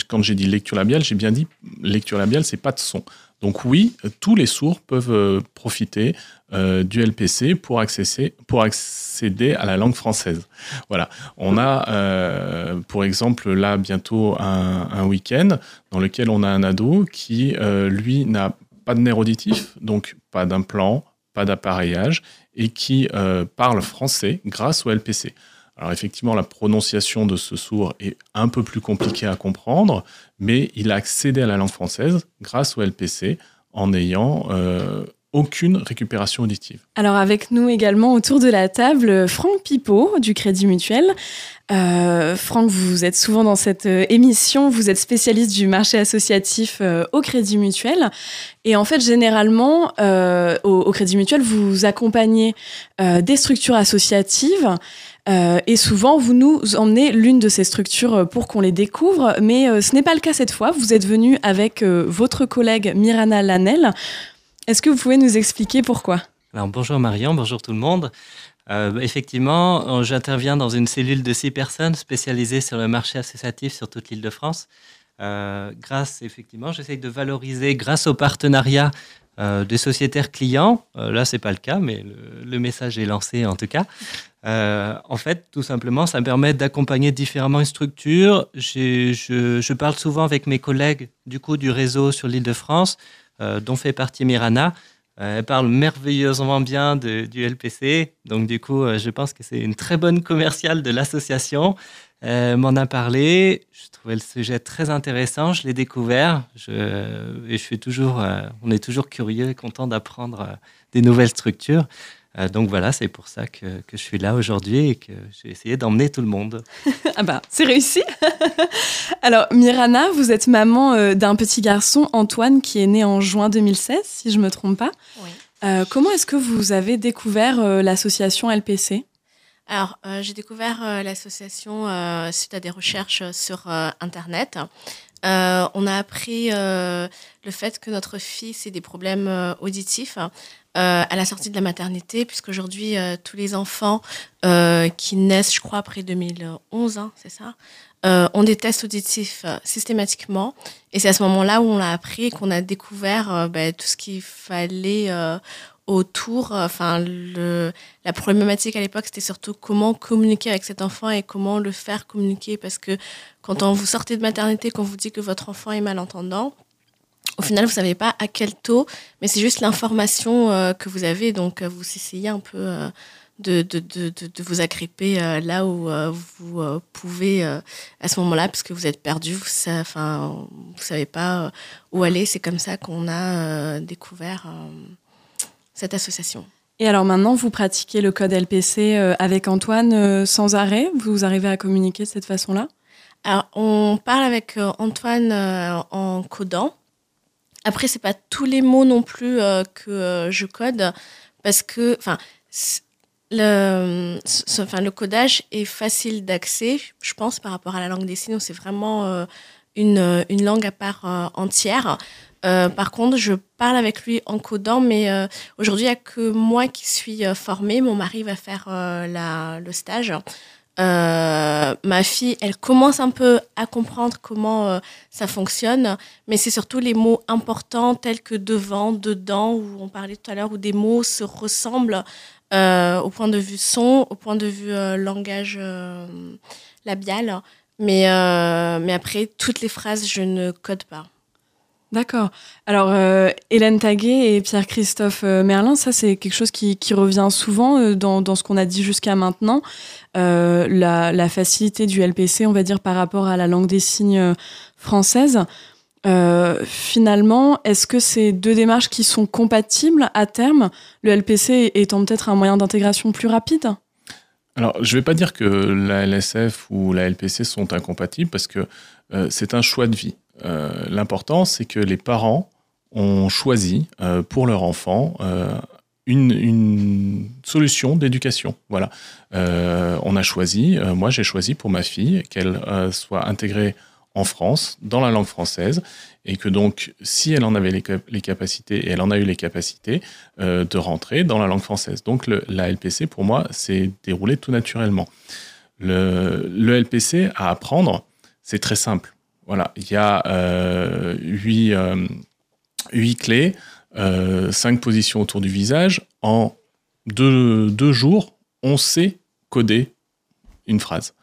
quand 0.07 0.21
j'ai 0.21 0.35
dit 0.35 0.45
lecture 0.45 0.75
labiale, 0.75 1.03
j'ai 1.03 1.15
bien 1.15 1.31
dit 1.31 1.47
lecture 1.81 2.17
labiale, 2.17 2.43
c'est 2.43 2.57
pas 2.57 2.71
de 2.71 2.79
son. 2.79 3.03
Donc 3.41 3.65
oui, 3.65 3.95
tous 4.19 4.35
les 4.35 4.47
sourds 4.47 4.81
peuvent 4.81 5.11
euh, 5.11 5.41
profiter 5.53 6.15
euh, 6.53 6.83
du 6.83 7.01
LPC 7.03 7.53
pour 7.53 7.79
accéder, 7.79 9.53
à 9.53 9.65
la 9.65 9.77
langue 9.77 9.93
française. 9.93 10.47
Voilà. 10.89 11.09
On 11.37 11.57
a, 11.57 11.87
euh, 11.89 12.79
pour 12.87 13.03
exemple, 13.03 13.51
là 13.53 13.77
bientôt 13.77 14.35
un, 14.39 15.05
week-end 15.05 15.59
dans 15.91 15.99
lequel 15.99 16.29
on 16.29 16.41
a 16.41 16.47
un 16.47 16.63
ado 16.63 17.05
qui, 17.11 17.55
lui, 17.89 18.25
n'a 18.25 18.55
pas 18.85 18.95
de 18.95 19.01
nerf 19.01 19.17
auditif, 19.17 19.75
donc 19.81 20.15
pas 20.31 20.45
d'implant, 20.45 21.03
pas 21.33 21.45
d'appareillage, 21.45 22.23
et 22.55 22.69
qui 22.69 23.07
parle 23.55 23.81
français 23.81 24.41
grâce 24.45 24.85
au 24.85 24.91
LPC. 24.91 25.33
Alors 25.77 25.91
effectivement, 25.91 26.33
la 26.33 26.43
prononciation 26.43 27.25
de 27.25 27.35
ce 27.35 27.55
sourd 27.55 27.93
est 27.99 28.17
un 28.33 28.47
peu 28.47 28.63
plus 28.63 28.81
compliquée 28.81 29.27
à 29.27 29.35
comprendre, 29.35 30.03
mais 30.39 30.71
il 30.75 30.91
a 30.91 30.95
accédé 30.95 31.41
à 31.41 31.45
la 31.45 31.57
langue 31.57 31.69
française 31.69 32.25
grâce 32.41 32.77
au 32.77 32.81
LPC 32.81 33.37
en 33.73 33.89
n'ayant 33.89 34.47
euh, 34.49 35.05
aucune 35.33 35.77
récupération 35.77 36.43
auditive. 36.43 36.79
Alors 36.95 37.15
avec 37.15 37.51
nous 37.51 37.69
également 37.69 38.13
autour 38.13 38.39
de 38.39 38.49
la 38.49 38.69
table, 38.69 39.27
Franck 39.27 39.61
Pipeau 39.63 40.17
du 40.19 40.33
Crédit 40.33 40.65
Mutuel. 40.65 41.05
Euh, 41.71 42.35
Franck, 42.35 42.69
vous 42.69 43.05
êtes 43.05 43.15
souvent 43.15 43.43
dans 43.43 43.57
cette 43.57 43.85
euh, 43.85 44.05
émission, 44.09 44.69
vous 44.69 44.89
êtes 44.89 44.97
spécialiste 44.97 45.53
du 45.53 45.67
marché 45.67 45.99
associatif 45.99 46.81
au 47.11 47.21
Crédit 47.21 47.59
Mutuel. 47.59 48.09
Et 48.63 48.75
en 48.75 48.85
fait, 48.85 48.99
généralement, 48.99 49.93
au, 50.63 50.91
Crédit 50.91 51.17
Mutuel, 51.17 51.41
vous 51.41 51.85
accompagnez 51.85 52.55
des 52.99 53.37
structures 53.37 53.75
associatives 53.75 54.77
euh, 55.27 55.59
et 55.67 55.75
souvent, 55.75 56.17
vous 56.17 56.33
nous 56.33 56.75
emmenez 56.75 57.11
l'une 57.11 57.39
de 57.39 57.49
ces 57.49 57.63
structures 57.63 58.13
euh, 58.13 58.25
pour 58.25 58.47
qu'on 58.47 58.61
les 58.61 58.71
découvre, 58.71 59.35
mais 59.41 59.69
euh, 59.69 59.81
ce 59.81 59.93
n'est 59.93 60.03
pas 60.03 60.13
le 60.13 60.19
cas 60.21 60.33
cette 60.33 60.51
fois. 60.51 60.71
Vous 60.71 60.93
êtes 60.93 61.05
venu 61.05 61.37
avec 61.43 61.83
votre 61.83 62.45
collègue 62.45 62.93
Mirana 62.95 63.41
Lanel. 63.41 63.91
Est-ce 64.67 64.81
que 64.81 64.89
vous 64.89 64.97
pouvez 64.97 65.17
nous 65.17 65.37
expliquer 65.37 65.81
pourquoi? 65.81 66.21
Alors, 66.53 66.67
Bonjour 66.67 66.99
Marion, 66.99 67.33
bonjour 67.33 67.61
tout 67.61 67.71
le 67.71 67.77
monde. 67.77 68.11
effectivement, 69.01 70.03
j'interviens 70.03 70.57
dans 70.57 70.69
une 70.69 70.87
cellule 70.87 71.23
de 71.23 71.33
six 71.33 71.51
personnes 71.51 71.95
spécialisées 71.95 72.61
sur 72.61 72.77
le 72.77 72.87
marché 72.87 73.19
associatif 73.19 73.73
sur 73.73 73.89
toute 73.89 74.09
l'île 74.09 74.21
de 74.21 74.29
France. 74.29 74.67
Grâce, 75.19 76.21
effectivement, 76.21 76.71
j'essaye 76.71 76.97
de 76.97 77.09
valoriser, 77.09 77.75
grâce 77.75 78.07
au 78.07 78.13
partenariat 78.13 78.91
des 79.39 79.77
sociétaires 79.77 80.31
clients, 80.31 80.83
là, 80.95 81.23
c'est 81.23 81.37
pas 81.37 81.51
le 81.51 81.57
cas, 81.57 81.77
mais 81.77 82.03
le, 82.43 82.59
message 82.59 82.97
est 82.97 83.05
lancé 83.05 83.45
en 83.45 83.55
tout 83.55 83.67
cas. 83.67 83.85
Euh, 84.47 84.95
en 85.09 85.17
fait, 85.17 85.45
tout 85.51 85.63
simplement, 85.63 86.05
ça 86.05 86.19
me 86.19 86.25
permet 86.25 86.53
d'accompagner 86.53 87.11
différemment 87.11 87.59
une 87.59 87.65
structure. 87.65 88.47
Je, 88.53 89.73
parle 89.73 89.95
souvent 89.95 90.23
avec 90.23 90.47
mes 90.47 90.59
collègues 90.59 91.09
du 91.25 91.39
coup 91.39 91.57
du 91.57 91.69
réseau 91.69 92.11
sur 92.11 92.27
l'île 92.27 92.43
de 92.43 92.53
France, 92.53 92.97
euh, 93.41 93.59
dont 93.59 93.75
fait 93.75 93.93
partie 93.93 94.25
Mirana. 94.25 94.73
Euh, 95.19 95.39
elle 95.39 95.43
parle 95.43 95.67
merveilleusement 95.67 96.61
bien 96.61 96.95
du 96.95 97.43
LPC, 97.43 98.13
donc 98.25 98.47
du 98.47 98.59
coup, 98.59 98.85
je 98.97 99.09
pense 99.09 99.33
que 99.33 99.43
c'est 99.43 99.59
une 99.59 99.75
très 99.75 99.97
bonne 99.97 100.21
commerciale 100.21 100.83
de 100.83 100.91
l'association. 100.91 101.75
M'en 102.23 102.75
a 102.75 102.85
parlé. 102.85 103.65
Je 103.71 103.89
trouvais 103.91 104.15
le 104.15 104.21
sujet 104.21 104.59
très 104.59 104.89
intéressant. 104.89 105.53
Je 105.53 105.67
l'ai 105.67 105.73
découvert. 105.73 106.43
Je, 106.55 106.71
et 107.47 107.57
je 107.57 107.63
suis 107.63 107.79
toujours, 107.79 108.23
on 108.61 108.71
est 108.71 108.83
toujours 108.83 109.09
curieux 109.09 109.49
et 109.49 109.55
content 109.55 109.87
d'apprendre 109.87 110.57
des 110.93 111.01
nouvelles 111.01 111.29
structures. 111.29 111.85
Euh, 112.39 112.49
donc 112.49 112.69
voilà, 112.69 112.91
c'est 112.91 113.07
pour 113.07 113.27
ça 113.27 113.47
que, 113.47 113.65
je 113.91 113.97
suis 113.97 114.17
là 114.17 114.35
aujourd'hui 114.35 114.89
et 114.89 114.95
que 114.95 115.13
j'ai 115.31 115.49
essayé 115.49 115.77
d'emmener 115.77 116.09
tout 116.09 116.21
le 116.21 116.27
monde. 116.27 116.63
ah 117.15 117.23
bah, 117.23 117.41
c'est 117.49 117.65
réussi 117.65 118.01
Alors, 119.21 119.47
Mirana, 119.51 120.09
vous 120.11 120.31
êtes 120.31 120.47
maman 120.47 120.93
euh, 120.93 121.13
d'un 121.15 121.35
petit 121.35 121.61
garçon, 121.61 122.09
Antoine, 122.13 122.61
qui 122.61 122.79
est 122.79 122.87
né 122.87 123.03
en 123.03 123.21
juin 123.21 123.49
2016, 123.49 123.99
si 124.03 124.31
je 124.31 124.37
ne 124.37 124.43
me 124.43 124.51
trompe 124.51 124.77
pas. 124.77 124.91
Oui. 125.23 125.29
Euh, 125.63 125.85
comment 125.89 126.11
est-ce 126.11 126.27
que 126.27 126.35
vous 126.35 126.71
avez 126.71 126.97
découvert 126.97 127.59
l'association 127.81 128.51
LPC 128.51 129.05
alors, 129.67 129.99
j'ai 130.21 130.33
découvert 130.33 131.03
l'association 131.03 131.85
suite 132.31 132.53
à 132.53 132.59
des 132.59 132.69
recherches 132.69 133.31
sur 133.31 133.67
Internet. 133.67 134.57
on 135.23 135.87
a 135.87 135.97
appris 135.97 136.49
le 136.51 137.51
fait 137.51 137.79
que 137.79 137.91
notre 137.91 138.17
fils 138.17 138.65
ait 138.65 138.71
des 138.71 138.81
problèmes 138.81 139.55
auditifs 139.59 140.17
euh, 140.77 141.03
à 141.09 141.15
la 141.15 141.25
sortie 141.25 141.49
de 141.49 141.55
la 141.55 141.61
maternité, 141.61 142.23
puisqu'aujourd'hui, 142.23 142.97
euh, 142.97 143.15
tous 143.23 143.35
les 143.35 143.55
enfants 143.55 144.03
euh, 144.45 144.89
qui 144.89 145.15
naissent, 145.15 145.55
je 145.55 145.59
crois, 145.59 145.79
après 145.79 146.03
2011, 146.03 146.99
hein, 146.99 147.11
c'est 147.15 147.31
ça, 147.31 147.55
ont 148.03 148.43
des 148.43 148.55
tests 148.55 148.83
auditifs 148.83 149.43
systématiquement. 149.63 150.53
Et 150.93 150.99
c'est 150.99 151.09
à 151.09 151.13
ce 151.13 151.23
moment-là 151.23 151.61
où 151.61 151.65
on 151.65 151.77
l'a 151.77 151.91
appris 151.91 152.29
qu'on 152.29 152.51
a 152.51 152.61
découvert 152.61 153.49
ben, 153.49 153.73
tout 153.73 153.87
ce 153.87 153.97
qu'il 153.97 154.21
fallait 154.21 155.09
autour. 155.87 156.51
Enfin, 156.51 156.99
le, 156.99 157.71
la 158.05 158.13
problématique 158.13 158.75
à 158.75 158.81
l'époque, 158.81 159.05
c'était 159.05 159.21
surtout 159.21 159.53
comment 159.53 159.93
communiquer 159.93 160.49
avec 160.51 160.63
cet 160.63 160.81
enfant 160.81 161.09
et 161.09 161.23
comment 161.23 161.59
le 161.59 161.71
faire 161.71 162.05
communiquer. 162.05 162.57
Parce 162.57 162.77
que 162.77 162.97
quand 163.41 163.63
on 163.63 163.73
vous 163.73 163.85
sortez 163.85 164.17
de 164.17 164.21
maternité, 164.21 164.69
qu'on 164.69 164.83
vous 164.83 164.97
dit 164.97 165.11
que 165.11 165.21
votre 165.21 165.49
enfant 165.49 165.71
est 165.71 165.81
malentendant, 165.81 166.53
au 167.37 167.41
final, 167.43 167.65
vous 167.65 167.71
savez 167.71 167.93
pas 167.93 168.15
à 168.19 168.27
quel 168.27 168.55
taux, 168.55 168.87
mais 169.21 169.27
c'est 169.27 169.41
juste 169.41 169.59
l'information 169.61 170.51
euh, 170.51 170.73
que 170.73 170.89
vous 170.89 171.03
avez. 171.03 171.33
Donc, 171.33 171.61
euh, 171.61 171.69
vous 171.69 171.81
essayez 171.81 172.29
un 172.29 172.39
peu 172.39 172.57
euh, 172.57 172.89
de, 173.39 173.61
de, 173.61 173.79
de, 173.79 174.09
de, 174.09 174.43
vous 174.43 174.61
agripper 174.61 175.19
là 175.41 175.63
où 175.63 175.87
vous 176.39 176.81
pouvez 176.91 177.43
à 177.43 178.07
ce 178.07 178.19
moment-là, 178.21 178.47
parce 178.47 178.63
que 178.63 178.73
vous 178.73 178.87
êtes 178.87 179.03
perdu, 179.03 179.35
vous 179.35 179.45
ne 179.45 180.77
savez 180.77 181.05
pas 181.05 181.51
où 181.91 182.01
aller. 182.01 182.25
C'est 182.25 182.39
comme 182.39 182.57
ça 182.57 182.77
qu'on 182.77 183.07
a 183.07 183.79
découvert 183.79 184.47
cette 185.77 185.93
association. 185.93 186.45
Et 186.79 186.87
alors 186.87 187.05
maintenant, 187.05 187.35
vous 187.35 187.49
pratiquez 187.49 188.01
le 188.01 188.11
code 188.11 188.33
LPC 188.33 188.95
avec 189.17 189.47
Antoine 189.47 190.25
sans 190.25 190.53
arrêt 190.55 190.91
Vous 190.99 191.25
arrivez 191.25 191.47
à 191.47 191.57
communiquer 191.57 192.03
de 192.03 192.07
cette 192.07 192.25
façon-là? 192.25 192.67
Alors, 193.23 193.49
on 193.55 193.97
parle 194.03 194.23
avec 194.23 194.59
Antoine 194.77 195.31
en 195.31 196.21
codant. 196.23 196.75
Après, 197.67 197.89
c'est 197.89 197.99
pas 197.99 198.13
tous 198.13 198.45
les 198.45 198.61
mots 198.61 198.85
non 198.85 199.03
plus 199.03 199.41
euh, 199.41 199.63
que 199.73 199.91
euh, 199.91 200.31
je 200.31 200.45
code 200.45 200.93
parce 201.43 201.63
que, 201.63 201.97
enfin, 201.99 202.17
le, 203.29 204.19
enfin, 204.59 204.79
le 204.79 204.89
codage 204.89 205.43
est 205.51 205.65
facile 205.65 206.23
d'accès, 206.23 206.79
je 207.01 207.13
pense, 207.13 207.41
par 207.41 207.51
rapport 207.51 207.75
à 207.75 207.81
la 207.81 207.89
langue 207.89 208.05
des 208.05 208.15
signes. 208.15 208.39
C'est 208.39 208.53
vraiment 208.53 209.05
euh, 209.05 209.25
une, 209.75 210.25
une, 210.29 210.45
langue 210.45 210.65
à 210.65 210.71
part 210.71 211.31
entière. 211.33 211.97
Par 212.41 212.91
contre, 212.91 213.17
je 213.17 213.33
parle 213.33 213.75
avec 213.75 214.03
lui 214.03 214.21
en 214.25 214.39
codant, 214.39 214.79
mais 214.79 215.09
aujourd'hui, 215.57 215.85
il 215.85 215.87
n'y 215.87 215.93
a 215.93 215.95
que 215.95 216.31
moi 216.31 216.67
qui 216.67 216.87
suis 216.87 217.23
formée. 217.35 217.81
Mon 217.81 217.95
mari 217.95 218.23
va 218.23 218.35
faire 218.35 218.65
le 218.69 219.71
stage. 219.71 220.13
Euh, 220.79 221.75
ma 221.83 222.03
fille, 222.03 222.37
elle 222.39 222.55
commence 222.55 222.99
un 222.99 223.09
peu 223.09 223.39
à 223.55 223.65
comprendre 223.65 224.17
comment 224.21 224.69
euh, 224.69 224.79
ça 225.09 225.25
fonctionne, 225.25 225.97
mais 226.27 226.37
c'est 226.37 226.51
surtout 226.51 226.77
les 226.77 226.93
mots 226.93 227.21
importants 227.27 227.95
tels 227.95 228.21
que 228.21 228.35
devant, 228.35 228.91
dedans, 228.91 229.53
où 229.53 229.77
on 229.79 229.89
parlait 229.89 230.15
tout 230.15 230.29
à 230.29 230.35
l'heure, 230.35 230.51
où 230.51 230.57
des 230.57 230.73
mots 230.73 231.01
se 231.01 231.23
ressemblent 231.23 232.03
euh, 232.53 232.99
au 232.99 233.09
point 233.09 233.27
de 233.27 233.39
vue 233.39 233.57
son, 233.57 234.05
au 234.09 234.15
point 234.15 234.35
de 234.35 234.45
vue 234.45 234.71
langage 234.97 235.59
labial. 236.85 237.41
Mais 237.79 238.05
après, 238.05 239.25
toutes 239.25 239.61
les 239.61 239.69
phrases, 239.69 240.07
je 240.07 240.21
ne 240.21 240.51
code 240.51 240.83
pas. 240.83 241.07
D'accord. 241.93 242.31
Alors, 242.65 242.89
euh, 242.91 243.29
Hélène 243.49 243.79
Taguet 243.79 244.35
et 244.35 244.41
Pierre-Christophe 244.41 245.21
euh, 245.23 245.41
Merlin, 245.41 245.77
ça 245.77 245.93
c'est 245.93 246.17
quelque 246.17 246.33
chose 246.33 246.51
qui, 246.51 246.77
revient 246.93 247.29
souvent 247.29 247.79
euh, 247.79 247.95
dans, 247.95 248.35
ce 248.35 248.43
qu'on 248.43 248.57
a 248.57 248.65
dit 248.65 248.83
jusqu'à 248.83 249.15
maintenant. 249.15 249.61
La, 250.13 251.29
facilité 251.29 251.85
du 251.85 252.01
LPC, 252.01 252.45
on 252.45 252.51
va 252.51 252.63
dire, 252.63 252.79
par 252.79 252.95
rapport 252.95 253.27
à 253.27 253.37
la 253.37 253.47
langue 253.47 253.67
des 253.67 253.79
signes 253.79 254.33
française. 254.75 255.39
finalement, 256.65 257.59
est-ce 257.63 257.87
que 257.87 257.99
c'est 257.99 258.31
deux 258.31 258.55
démarches 258.55 258.89
qui 258.89 259.03
sont 259.03 259.25
compatibles 259.25 260.09
à 260.13 260.25
terme, 260.25 260.69
le 261.03 261.11
LPC 261.11 261.71
étant 261.75 262.03
peut-être 262.03 262.29
un 262.29 262.35
moyen 262.35 262.57
d'intégration 262.57 263.11
plus 263.11 263.27
rapide? 263.27 263.69
Alors, 264.55 264.73
je 264.81 264.95
ne 264.95 264.99
vais 264.99 265.03
pas 265.03 265.13
dire 265.13 265.33
que 265.33 265.43
la 265.43 266.05
LSF 266.07 266.65
ou 266.71 266.93
la 266.93 267.07
LPC 267.07 267.43
sont 267.43 267.71
incompatibles 267.73 268.31
parce 268.31 268.47
que 268.47 268.67
c'est 269.29 269.53
un 269.53 269.61
choix 269.61 269.87
de 269.87 269.95
vie. 269.95 270.15
Euh, 270.45 270.71
l'important, 270.89 271.45
c'est 271.45 271.65
que 271.65 271.79
les 271.79 271.97
parents 271.97 272.49
ont 272.91 273.29
choisi 273.29 273.87
euh, 274.01 274.23
pour 274.23 274.47
leur 274.47 274.63
enfant 274.63 275.15
euh, 275.19 275.57
une, 276.05 277.29
solution 277.43 277.95
d'éducation. 277.95 278.55
Voilà. 278.69 278.89
on 279.31 280.15
a 280.15 280.23
choisi, 280.23 280.77
moi 280.95 281.09
j'ai 281.09 281.23
choisi 281.23 281.53
pour 281.53 281.69
ma 281.69 281.81
fille 281.81 282.23
qu'elle 282.29 282.59
soit 282.91 283.27
intégrée 283.27 283.75
en 284.15 284.23
France, 284.23 284.77
dans 284.81 284.99
la 284.99 285.11
langue 285.11 285.25
française, 285.25 285.81
et 286.25 286.37
que 286.37 286.49
donc, 286.49 286.93
si 287.01 287.33
elle 287.33 287.43
en 287.43 287.55
avait 287.55 287.71
les, 287.71 288.21
capacités, 288.21 288.87
et 288.87 288.89
elle 288.89 289.01
en 289.01 289.11
a 289.11 289.17
eu 289.17 289.23
les 289.23 289.35
capacités, 289.35 290.01
de 290.39 290.77
rentrer 290.77 291.23
dans 291.23 291.39
la 291.39 291.47
langue 291.47 291.61
française. 291.61 292.03
Donc, 292.03 292.27
la 292.27 292.69
LPC, 292.69 293.07
pour 293.07 293.23
moi, 293.23 293.47
s'est 293.51 293.91
déroulé 294.03 294.37
tout 294.37 294.51
naturellement. 294.51 295.07
Le, 295.79 296.49
le 296.53 296.79
LPC 296.79 297.29
à 297.35 297.49
apprendre, 297.49 298.05
c'est 298.41 298.59
très 298.59 298.77
simple. 298.77 299.16
Voilà, 299.47 299.71
il 299.77 299.89
y 299.89 299.95
a 299.95 300.21
euh, 300.27 301.15
huit, 301.21 301.73
euh, 301.73 302.05
huit, 302.91 303.15
clés, 303.15 303.55
euh, 303.95 304.51
cinq 304.51 304.81
positions 304.81 305.21
autour 305.21 305.39
du 305.39 305.47
visage. 305.47 306.01
En 306.21 306.53
deux, 307.05 307.93
jours, 307.93 308.37
on 308.61 308.75
sait 308.75 309.19
coder 309.49 309.93
une 310.67 310.81
phrase. 310.81 311.13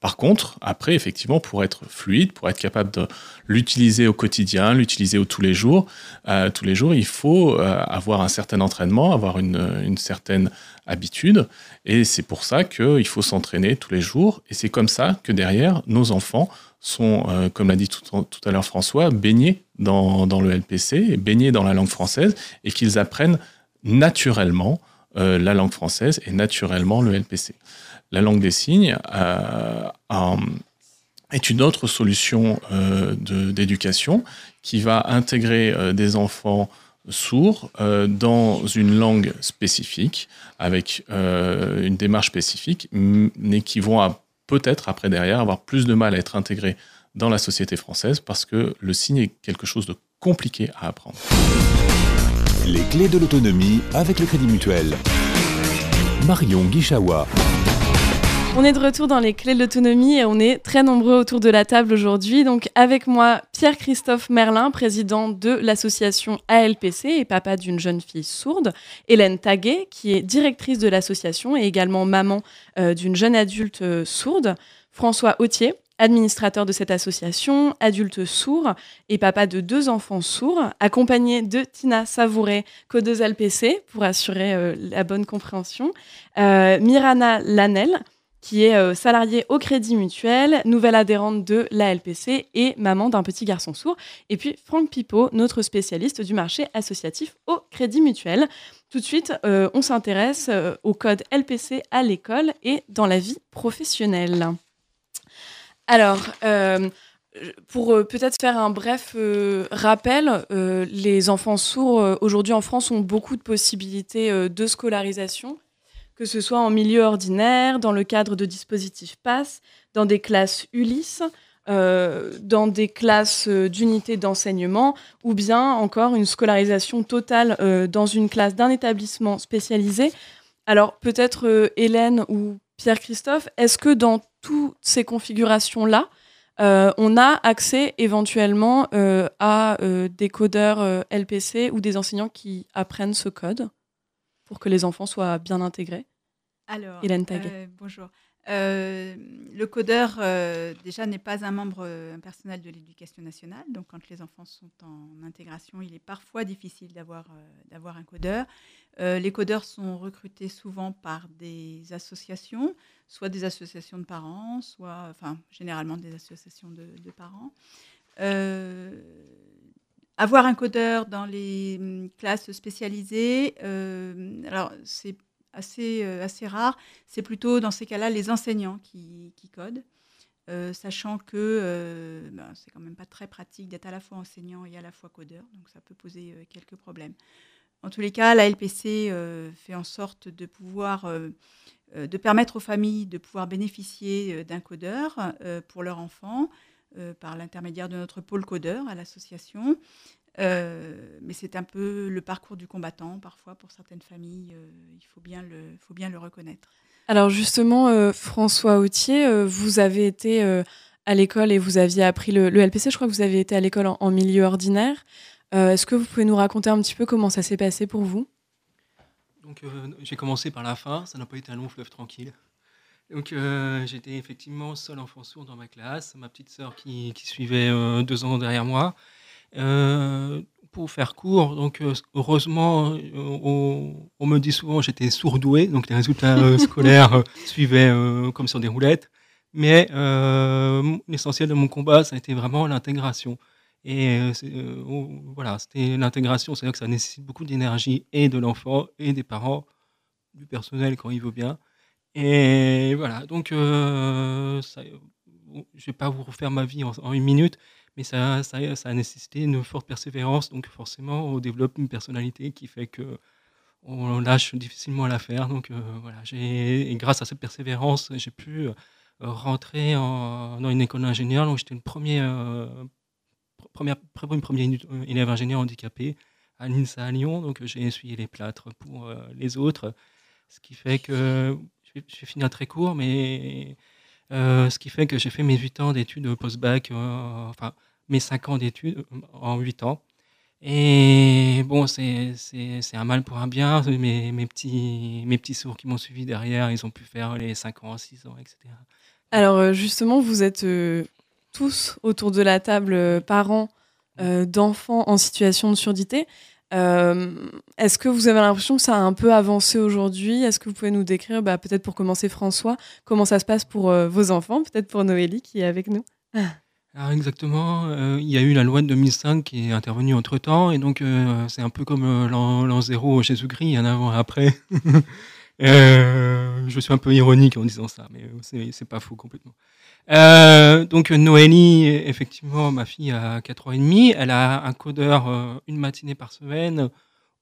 Par 0.00 0.16
contre, 0.16 0.58
après, 0.62 0.94
effectivement, 0.94 1.40
pour 1.40 1.62
être 1.62 1.84
fluide, 1.86 2.32
pour 2.32 2.48
être 2.48 2.58
capable 2.58 2.90
de 2.90 3.06
l'utiliser 3.46 4.06
au 4.06 4.14
quotidien, 4.14 4.72
l'utiliser 4.72 5.22
tous 5.26 5.42
les 5.42 5.54
jours, 5.54 5.86
tous 6.54 6.64
les 6.64 6.74
jours, 6.74 6.94
il 6.94 7.06
faut 7.06 7.58
avoir 7.58 8.20
un 8.20 8.28
certain 8.28 8.60
entraînement, 8.60 9.12
avoir 9.12 9.38
une, 9.38 9.82
une 9.82 9.96
certaine 9.96 10.50
habitude. 10.86 11.48
Et 11.84 12.04
c'est 12.04 12.22
pour 12.22 12.44
ça 12.44 12.64
qu'il 12.64 13.06
faut 13.06 13.22
s'entraîner 13.22 13.76
tous 13.76 13.92
les 13.92 14.00
jours. 14.00 14.42
Et 14.50 14.54
c'est 14.54 14.68
comme 14.68 14.88
ça 14.88 15.18
que 15.22 15.32
derrière, 15.32 15.82
nos 15.86 16.12
enfants 16.12 16.48
sont, 16.80 17.24
euh, 17.28 17.48
comme 17.48 17.68
l'a 17.68 17.76
dit 17.76 17.88
tout, 17.88 18.26
à 18.44 18.50
l'heure 18.50 18.64
François, 18.64 19.10
baignés 19.10 19.64
dans, 19.78 20.26
le 20.26 20.50
LPC, 20.50 21.16
baignés 21.16 21.52
dans 21.52 21.64
la 21.64 21.74
langue 21.74 21.88
française, 21.88 22.34
et 22.62 22.70
qu'ils 22.70 22.98
apprennent 22.98 23.38
naturellement 23.82 24.80
euh, 25.16 25.38
la 25.38 25.54
langue 25.54 25.72
française 25.72 26.20
et 26.26 26.32
naturellement 26.32 27.00
le 27.00 27.12
LPC. 27.16 27.54
La 28.12 28.20
langue 28.20 28.40
des 28.40 28.50
signes 28.50 28.96
euh, 29.14 29.88
est 31.32 31.50
une 31.50 31.62
autre 31.62 31.86
solution 31.86 32.60
d'éducation 32.70 34.22
qui 34.62 34.80
va 34.80 35.06
intégrer 35.08 35.92
des 35.92 36.14
enfants 36.14 36.68
sourds 37.08 37.70
dans 37.78 38.66
une 38.66 38.98
langue 38.98 39.32
spécifique, 39.40 40.28
avec 40.58 41.04
une 41.08 41.96
démarche 41.96 42.28
spécifique, 42.28 42.88
mais 42.92 43.60
qui 43.60 43.80
vont 43.80 44.14
peut-être 44.46 44.88
après 44.88 45.08
derrière 45.08 45.40
avoir 45.40 45.60
plus 45.60 45.86
de 45.86 45.94
mal 45.94 46.14
à 46.14 46.18
être 46.18 46.36
intégré 46.36 46.76
dans 47.14 47.28
la 47.28 47.38
société 47.38 47.76
française 47.76 48.20
parce 48.20 48.44
que 48.44 48.74
le 48.78 48.92
signe 48.92 49.18
est 49.18 49.32
quelque 49.42 49.66
chose 49.66 49.86
de 49.86 49.94
compliqué 50.20 50.70
à 50.80 50.88
apprendre. 50.88 51.16
Les 52.66 52.82
clés 52.90 53.08
de 53.08 53.18
l'autonomie 53.18 53.80
avec 53.92 54.18
le 54.18 54.26
Crédit 54.26 54.46
Mutuel. 54.46 54.96
Marion 56.26 56.64
Guichawa. 56.64 57.26
On 58.56 58.62
est 58.62 58.72
de 58.72 58.78
retour 58.78 59.08
dans 59.08 59.18
les 59.18 59.34
clés 59.34 59.54
de 59.54 59.58
l'autonomie 59.58 60.18
et 60.18 60.24
on 60.24 60.38
est 60.38 60.58
très 60.58 60.84
nombreux 60.84 61.18
autour 61.18 61.40
de 61.40 61.50
la 61.50 61.64
table 61.64 61.92
aujourd'hui. 61.92 62.44
Donc 62.44 62.68
avec 62.76 63.08
moi 63.08 63.42
Pierre-Christophe 63.52 64.30
Merlin, 64.30 64.70
président 64.70 65.28
de 65.28 65.50
l'association 65.50 66.38
ALPC 66.46 67.06
et 67.06 67.24
papa 67.24 67.56
d'une 67.56 67.80
jeune 67.80 68.00
fille 68.00 68.22
sourde, 68.22 68.72
Hélène 69.08 69.40
Taguet 69.40 69.88
qui 69.90 70.12
est 70.12 70.22
directrice 70.22 70.78
de 70.78 70.86
l'association 70.86 71.56
et 71.56 71.62
également 71.62 72.04
maman 72.04 72.42
euh, 72.78 72.94
d'une 72.94 73.16
jeune 73.16 73.34
adulte 73.34 73.82
euh, 73.82 74.04
sourde, 74.04 74.54
François 74.92 75.34
Autier, 75.40 75.74
administrateur 75.98 76.64
de 76.64 76.70
cette 76.72 76.92
association, 76.92 77.74
adulte 77.80 78.24
sourd 78.24 78.74
et 79.08 79.18
papa 79.18 79.48
de 79.48 79.60
deux 79.60 79.88
enfants 79.88 80.20
sourds, 80.20 80.62
accompagné 80.78 81.42
de 81.42 81.64
Tina 81.64 82.06
Savouré, 82.06 82.64
codeuse 82.86 83.20
LPC, 83.20 83.82
pour 83.92 84.04
assurer 84.04 84.54
euh, 84.54 84.76
la 84.78 85.02
bonne 85.02 85.26
compréhension, 85.26 85.90
Mirana 86.36 87.40
Lanel, 87.40 88.00
qui 88.44 88.64
est 88.64 88.76
euh, 88.76 88.94
salariée 88.94 89.46
au 89.48 89.58
Crédit 89.58 89.96
Mutuel, 89.96 90.60
nouvelle 90.66 90.96
adhérente 90.96 91.46
de 91.46 91.66
la 91.70 91.94
LPC 91.94 92.46
et 92.52 92.74
maman 92.76 93.08
d'un 93.08 93.22
petit 93.22 93.46
garçon 93.46 93.72
sourd. 93.72 93.96
Et 94.28 94.36
puis 94.36 94.54
Franck 94.62 94.90
Pipo, 94.90 95.30
notre 95.32 95.62
spécialiste 95.62 96.20
du 96.20 96.34
marché 96.34 96.66
associatif 96.74 97.36
au 97.46 97.60
Crédit 97.70 98.02
Mutuel. 98.02 98.46
Tout 98.90 98.98
de 98.98 99.04
suite, 99.04 99.32
euh, 99.46 99.70
on 99.72 99.80
s'intéresse 99.80 100.50
euh, 100.52 100.74
au 100.82 100.92
code 100.92 101.22
LPC 101.32 101.82
à 101.90 102.02
l'école 102.02 102.52
et 102.62 102.84
dans 102.90 103.06
la 103.06 103.18
vie 103.18 103.38
professionnelle. 103.50 104.48
Alors, 105.86 106.20
pour 107.68 107.86
peut-être 108.06 108.36
faire 108.40 108.58
un 108.58 108.70
bref 108.70 109.16
rappel, 109.70 110.46
les 110.50 111.28
enfants 111.28 111.58
sourds 111.58 112.18
aujourd'hui 112.22 112.54
en 112.54 112.62
France 112.62 112.90
ont 112.90 113.00
beaucoup 113.00 113.36
de 113.36 113.42
possibilités 113.42 114.48
de 114.48 114.66
scolarisation 114.66 115.58
que 116.16 116.24
ce 116.24 116.40
soit 116.40 116.60
en 116.60 116.70
milieu 116.70 117.02
ordinaire, 117.02 117.78
dans 117.78 117.92
le 117.92 118.04
cadre 118.04 118.36
de 118.36 118.44
dispositifs 118.44 119.16
PASS, 119.16 119.60
dans 119.94 120.06
des 120.06 120.20
classes 120.20 120.66
Ulysse, 120.72 121.22
euh, 121.68 122.32
dans 122.42 122.66
des 122.66 122.88
classes 122.88 123.48
euh, 123.48 123.70
d'unités 123.70 124.18
d'enseignement, 124.18 124.94
ou 125.22 125.32
bien 125.32 125.72
encore 125.72 126.14
une 126.14 126.26
scolarisation 126.26 127.02
totale 127.02 127.56
euh, 127.58 127.86
dans 127.86 128.04
une 128.04 128.28
classe 128.28 128.54
d'un 128.54 128.68
établissement 128.68 129.38
spécialisé. 129.38 130.12
Alors 130.66 130.98
peut-être 130.98 131.72
Hélène 131.76 132.26
ou 132.28 132.58
Pierre-Christophe, 132.76 133.48
est-ce 133.56 133.78
que 133.78 133.94
dans 133.94 134.20
toutes 134.42 134.76
ces 134.82 135.04
configurations-là, 135.04 136.08
on 136.58 137.16
a 137.16 137.40
accès 137.42 137.94
éventuellement 137.98 138.88
à 138.92 139.76
des 139.80 140.28
codeurs 140.30 141.04
LPC 141.10 141.70
ou 141.70 141.80
des 141.80 141.98
enseignants 141.98 142.30
qui 142.30 142.66
apprennent 142.72 143.12
ce 143.12 143.28
code? 143.28 143.68
Pour 144.44 144.58
que 144.58 144.68
les 144.68 144.84
enfants 144.84 145.06
soient 145.06 145.38
bien 145.38 145.60
intégrés 145.60 146.06
Alors, 146.66 147.02
Hélène 147.04 147.24
euh, 147.30 147.66
bonjour. 147.78 148.08
Euh, 148.48 149.14
le 149.54 149.66
codeur, 149.66 150.16
euh, 150.18 150.74
déjà, 150.84 151.06
n'est 151.06 151.18
pas 151.18 151.46
un 151.46 151.50
membre 151.50 152.16
personnel 152.22 152.60
de 152.60 152.68
l'éducation 152.68 153.22
nationale. 153.22 153.64
Donc, 153.70 153.86
quand 153.88 154.06
les 154.10 154.20
enfants 154.20 154.44
sont 154.44 154.70
en 154.82 155.24
intégration, 155.24 155.80
il 155.80 155.94
est 155.94 156.04
parfois 156.04 156.44
difficile 156.44 156.92
d'avoir 156.92 157.24
d'avoir 157.70 157.96
un 157.96 158.02
codeur. 158.02 158.44
les 158.98 159.32
codeurs 159.32 159.64
sont 159.64 159.96
recrutés 159.96 160.48
souvent 160.48 160.92
par 160.92 161.26
des 161.38 161.92
associations, 161.92 162.74
soit 163.08 163.30
des 163.30 163.44
associations 163.44 163.98
de 163.98 164.04
parents, 164.04 164.60
soit, 164.60 165.06
enfin, 165.08 165.38
généralement 165.50 165.96
des 165.96 166.14
associations 166.14 166.68
de, 166.68 166.86
de 167.02 167.10
parents. 167.10 167.50
Avoir 170.16 170.46
un 170.46 170.54
codeur 170.54 171.06
dans 171.06 171.26
les 171.26 171.76
hum, 171.80 172.08
classes 172.18 172.52
spécialisées, 172.52 173.54
euh, 173.64 174.70
c'est 174.84 175.16
assez, 175.52 176.04
euh, 176.04 176.24
assez 176.24 176.46
rare. 176.46 176.78
C'est 177.06 177.22
plutôt 177.22 177.58
dans 177.58 177.72
ces 177.72 177.84
cas-là 177.84 178.10
les 178.10 178.30
enseignants 178.30 178.78
qui, 178.84 179.32
codent, 179.52 179.82
euh, 180.48 180.72
sachant 180.72 181.18
que 181.18 182.30
ben, 182.32 182.52
c'est 182.54 182.70
quand 182.70 182.80
même 182.80 182.94
pas 182.94 183.06
très 183.06 183.26
pratique 183.26 183.68
d'être 183.68 183.86
à 183.86 183.90
la 183.90 184.00
fois 184.00 184.18
enseignant 184.18 184.64
et 184.64 184.76
à 184.76 184.82
la 184.82 184.92
fois 184.92 185.10
codeur, 185.10 185.42
donc 185.54 185.68
ça 185.68 185.80
peut 185.80 185.94
poser 185.94 186.46
quelques 186.48 186.76
problèmes. 186.76 187.14
En 187.82 187.90
tous 187.90 188.00
les 188.00 188.12
cas, 188.12 188.34
la 188.34 188.48
LPC 188.48 189.12
fait 189.56 189.74
en 189.74 189.84
sorte 189.84 190.28
de 190.28 190.46
pouvoir, 190.46 191.06
de 191.94 192.16
permettre 192.16 192.56
aux 192.56 192.60
familles 192.60 193.06
de 193.06 193.18
pouvoir 193.18 193.46
bénéficier 193.46 194.44
d'un 194.44 194.60
codeur 194.60 195.18
pour 195.68 195.82
leur 195.82 195.98
enfant. 195.98 196.50
Euh, 196.96 197.12
par 197.12 197.36
l'intermédiaire 197.36 197.88
de 197.88 197.96
notre 197.96 198.20
pôle 198.20 198.44
codeur 198.44 198.86
à 198.86 198.94
l'association. 198.94 199.76
Euh, 200.38 201.18
mais 201.22 201.32
c'est 201.32 201.56
un 201.56 201.64
peu 201.64 202.08
le 202.08 202.20
parcours 202.20 202.56
du 202.56 202.68
combattant, 202.68 203.18
parfois, 203.18 203.56
pour 203.56 203.72
certaines 203.72 204.00
familles, 204.00 204.52
euh, 204.54 204.66
il 204.94 205.04
faut 205.12 205.20
bien, 205.20 205.42
le, 205.42 205.74
faut 205.80 205.94
bien 205.94 206.08
le 206.08 206.18
reconnaître. 206.18 206.68
Alors 207.08 207.30
justement, 207.30 208.12
François 208.12 208.78
Autier, 208.78 209.44
vous 209.44 209.80
avez 209.80 210.06
été 210.06 210.42
à 211.04 211.14
l'école 211.14 211.52
et 211.52 211.58
vous 211.58 211.78
aviez 211.78 212.04
appris 212.04 212.32
le, 212.32 212.48
LPC, 212.48 212.90
je 212.90 212.96
crois 212.96 213.08
que 213.08 213.12
vous 213.12 213.20
avez 213.20 213.40
été 213.40 213.56
à 213.56 213.60
l'école 213.60 213.88
en, 213.88 214.10
milieu 214.10 214.44
ordinaire. 214.44 215.04
Est-ce 215.52 215.84
que 215.84 215.96
vous 215.96 216.06
pouvez 216.06 216.24
nous 216.24 216.36
raconter 216.36 216.70
un 216.70 216.80
petit 216.80 216.94
peu 216.94 217.04
comment 217.04 217.28
ça 217.28 217.42
s'est 217.42 217.58
passé 217.58 217.86
pour 217.86 218.04
vous? 218.04 218.26
Donc 219.42 219.62
j'ai 220.00 220.16
commencé 220.16 220.50
par 220.50 220.62
la 220.62 220.76
fin, 220.76 221.04
ça 221.04 221.18
n'a 221.18 221.26
pas 221.26 221.36
été 221.36 221.52
un 221.52 221.56
long 221.56 221.68
fleuve 221.68 221.90
tranquille. 221.90 222.32
Donc 223.10 223.32
euh, 223.32 223.86
j'étais 223.86 224.12
effectivement 224.12 224.74
seul 224.74 224.98
enfant 224.98 225.24
sourd 225.24 225.44
dans 225.44 225.56
ma 225.56 225.68
classe, 225.68 226.14
ma 226.14 226.28
petite 226.28 226.48
sœur 226.48 226.74
qui, 226.74 227.12
suivait 227.16 227.68
euh, 227.68 228.02
deux 228.02 228.24
ans 228.24 228.38
derrière 228.38 228.64
moi. 228.64 228.94
Euh, 229.56 230.42
pour 230.72 230.90
faire 230.90 231.14
court, 231.14 231.54
donc 231.54 231.80
heureusement, 232.14 232.98
on, 233.14 234.26
me 234.26 234.38
dit 234.38 234.50
souvent 234.50 234.78
que 234.78 234.86
j'étais 234.86 235.08
sourdoué, 235.10 235.68
donc 235.68 235.88
les 235.88 235.94
résultats 235.94 236.58
scolaires 236.58 237.22
suivaient 237.46 237.94
comme 238.34 238.48
sur 238.48 238.58
des 238.58 238.66
roulettes. 238.66 239.08
Mais 239.52 239.86
l'essentiel 241.06 241.48
de 241.48 241.54
mon 241.54 241.68
combat, 241.68 242.02
ça 242.02 242.16
a 242.16 242.18
été 242.18 242.34
vraiment 242.34 242.66
l'intégration. 242.66 243.38
Et 243.84 244.18
voilà, 245.36 245.60
c'était 245.60 245.96
l'intégration, 245.96 246.56
c'est-à-dire 246.56 246.72
que 246.72 246.78
ça 246.78 246.88
nécessite 246.88 247.24
beaucoup 247.24 247.44
d'énergie 247.44 248.04
et 248.12 248.28
de 248.28 248.38
l'enfant 248.38 248.88
et 248.98 249.12
des 249.12 249.22
parents, 249.22 249.66
du 250.34 250.46
personnel 250.46 250.96
quand 250.96 251.10
il 251.10 251.22
veut 251.22 251.30
bien. 251.30 251.56
Et 252.14 252.94
voilà, 252.94 253.26
donc 253.26 253.50
euh, 253.50 254.62
je 254.62 254.80
ne 254.80 255.62
vais 255.86 255.92
pas 255.92 256.08
vous 256.10 256.22
refaire 256.22 256.50
ma 256.50 256.64
vie 256.64 256.84
en, 256.84 257.12
une 257.12 257.24
minute, 257.24 257.58
mais 257.96 258.04
ça, 258.04 258.42
ça, 258.44 258.76
ça, 258.76 258.88
a 258.88 258.94
nécessité 258.94 259.42
une 259.42 259.64
forte 259.64 259.86
persévérance. 259.86 260.50
Donc 260.50 260.68
forcément, 260.68 261.26
on 261.26 261.40
développe 261.40 261.76
une 261.78 261.88
personnalité 261.88 262.52
qui 262.52 262.68
fait 262.68 262.86
que 262.86 263.18
on 263.82 264.20
lâche 264.20 264.54
difficilement 264.54 265.06
l'affaire. 265.08 265.48
Donc 265.48 265.70
euh, 265.70 265.80
voilà, 266.02 266.22
et 266.32 266.94
grâce 266.96 267.20
à 267.22 267.24
cette 267.24 267.40
persévérance, 267.40 268.12
j'ai 268.14 268.30
pu 268.30 268.68
euh, 268.68 268.74
rentrer 269.20 269.94
dans 269.94 270.70
une 270.70 270.80
école 270.82 271.02
d'ingénieur. 271.02 271.46
Donc 271.46 271.58
j'étais 271.58 271.74
une 271.74 271.82
première, 271.82 272.68
première, 273.72 273.96
une 274.30 274.40
première 274.40 274.80
élève 275.08 275.28
ingénieur 275.28 275.60
handicapé 275.60 276.16
à 276.58 276.68
l'INSA 276.68 277.04
à 277.04 277.10
Lyon. 277.12 277.42
Donc 277.42 277.64
j'ai 277.64 277.82
essuyé 277.82 278.16
les 278.16 278.28
plâtres 278.28 278.72
pour 278.78 279.12
les 279.34 279.56
autres. 279.56 279.94
Ce 280.48 280.60
qui 280.60 280.74
fait 280.74 280.98
que 280.98 281.58
je 281.94 282.20
vais 282.20 282.26
finir 282.26 282.50
très 282.50 282.66
court, 282.66 282.94
mais 282.94 283.76
euh, 284.32 284.70
ce 284.70 284.78
qui 284.78 284.90
fait 284.90 285.06
que 285.06 285.18
j'ai 285.18 285.30
fait 285.30 285.42
mes 285.42 285.56
8 285.56 285.80
ans 285.80 285.92
d'études 285.92 286.34
post-bac, 286.34 286.90
euh, 286.90 287.48
enfin 287.48 287.72
mes 288.08 288.20
5 288.20 288.48
ans 288.48 288.58
d'études 288.58 289.04
euh, 289.12 289.20
en 289.32 289.58
8 289.58 289.82
ans. 289.84 290.02
Et 290.66 291.62
bon, 291.66 291.86
c'est 291.86 292.34
un 292.94 293.04
mal 293.04 293.22
pour 293.22 293.36
un 293.36 293.46
bien. 293.46 293.82
Mes, 293.82 294.32
mes, 294.32 294.46
petits, 294.46 295.22
mes 295.26 295.36
petits 295.36 295.52
sourds 295.52 295.76
qui 295.76 295.86
m'ont 295.86 295.98
suivi 295.98 296.24
derrière, 296.24 296.70
ils 296.70 296.86
ont 296.86 296.90
pu 296.90 297.04
faire 297.04 297.36
les 297.36 297.54
5 297.54 297.84
ans, 297.84 297.98
6 297.98 298.26
ans, 298.26 298.36
etc. 298.40 298.56
Alors 299.30 299.74
justement, 299.74 300.20
vous 300.20 300.42
êtes 300.42 300.64
tous 301.52 301.98
autour 302.02 302.30
de 302.30 302.40
la 302.40 302.60
table 302.60 303.20
parents 303.26 303.68
d'enfants 304.18 305.04
en 305.06 305.18
situation 305.18 305.70
de 305.70 305.76
surdité. 305.76 306.26
Euh, 306.74 307.30
est-ce 307.78 307.98
que 307.98 308.08
vous 308.08 308.28
avez 308.28 308.40
l'impression 308.40 308.76
que 308.76 308.82
ça 308.82 308.96
a 308.96 309.00
un 309.00 309.12
peu 309.12 309.32
avancé 309.32 309.78
aujourd'hui? 309.78 310.42
Est-ce 310.42 310.58
que 310.58 310.68
vous 310.68 310.74
pouvez 310.74 310.90
nous 310.90 311.04
décrire, 311.04 311.42
bah, 311.42 311.56
peut-être 311.58 311.82
pour 311.82 311.94
commencer 311.94 312.28
François, 312.28 312.76
comment 313.04 313.24
ça 313.24 313.38
se 313.38 313.44
passe 313.44 313.64
pour 313.64 313.90
euh, 313.90 314.08
vos 314.08 314.30
enfants, 314.30 314.62
peut-être 314.62 314.88
pour 314.88 315.04
Noélie 315.04 315.40
qui 315.40 315.60
est 315.60 315.64
avec 315.64 315.88
nous? 315.88 316.04
Alors 316.96 317.10
exactement, 317.10 317.86
euh, 317.86 318.18
il 318.20 318.28
y 318.28 318.38
a 318.38 318.40
eu 318.40 318.52
la 318.52 318.62
loi 318.62 318.80
de 318.80 318.86
2005 318.86 319.42
qui 319.42 319.68
est 319.68 319.72
intervenue 319.72 320.14
entre-temps, 320.14 320.70
et 320.70 320.78
donc 320.78 321.02
c'est 321.48 321.62
un 321.62 321.70
peu 321.70 321.84
comme 321.84 322.28
l'an 322.28 322.80
zéro 322.80 323.20
Jésus-Christ, 323.20 323.66
il 323.66 323.72
y 323.72 323.78
en 323.78 323.84
a 323.84 323.92
avant 323.92 324.12
et 324.12 324.16
après. 324.16 324.56
je 325.58 326.80
suis 326.80 326.92
un 326.92 326.98
peu 326.98 327.14
ironique 327.14 327.56
en 327.56 327.64
disant 327.64 327.88
ça, 327.88 328.08
mais 328.10 328.22
c'est 328.72 328.88
pas 328.88 329.00
faux 329.00 329.16
complètement. 329.16 329.54
Euh, 330.10 330.84
donc 330.84 331.10
Noélie, 331.10 331.86
effectivement, 331.86 332.70
ma 332.70 332.84
fille 332.84 333.12
a 333.12 333.40
4 333.40 333.68
ans 333.68 333.72
et 333.72 333.78
demi, 333.78 334.14
elle 334.16 334.30
a 334.30 334.64
un 334.64 334.72
codeur 334.72 335.28
euh, 335.28 335.54
une 335.66 335.78
matinée 335.78 336.14
par 336.14 336.32
semaine. 336.32 336.90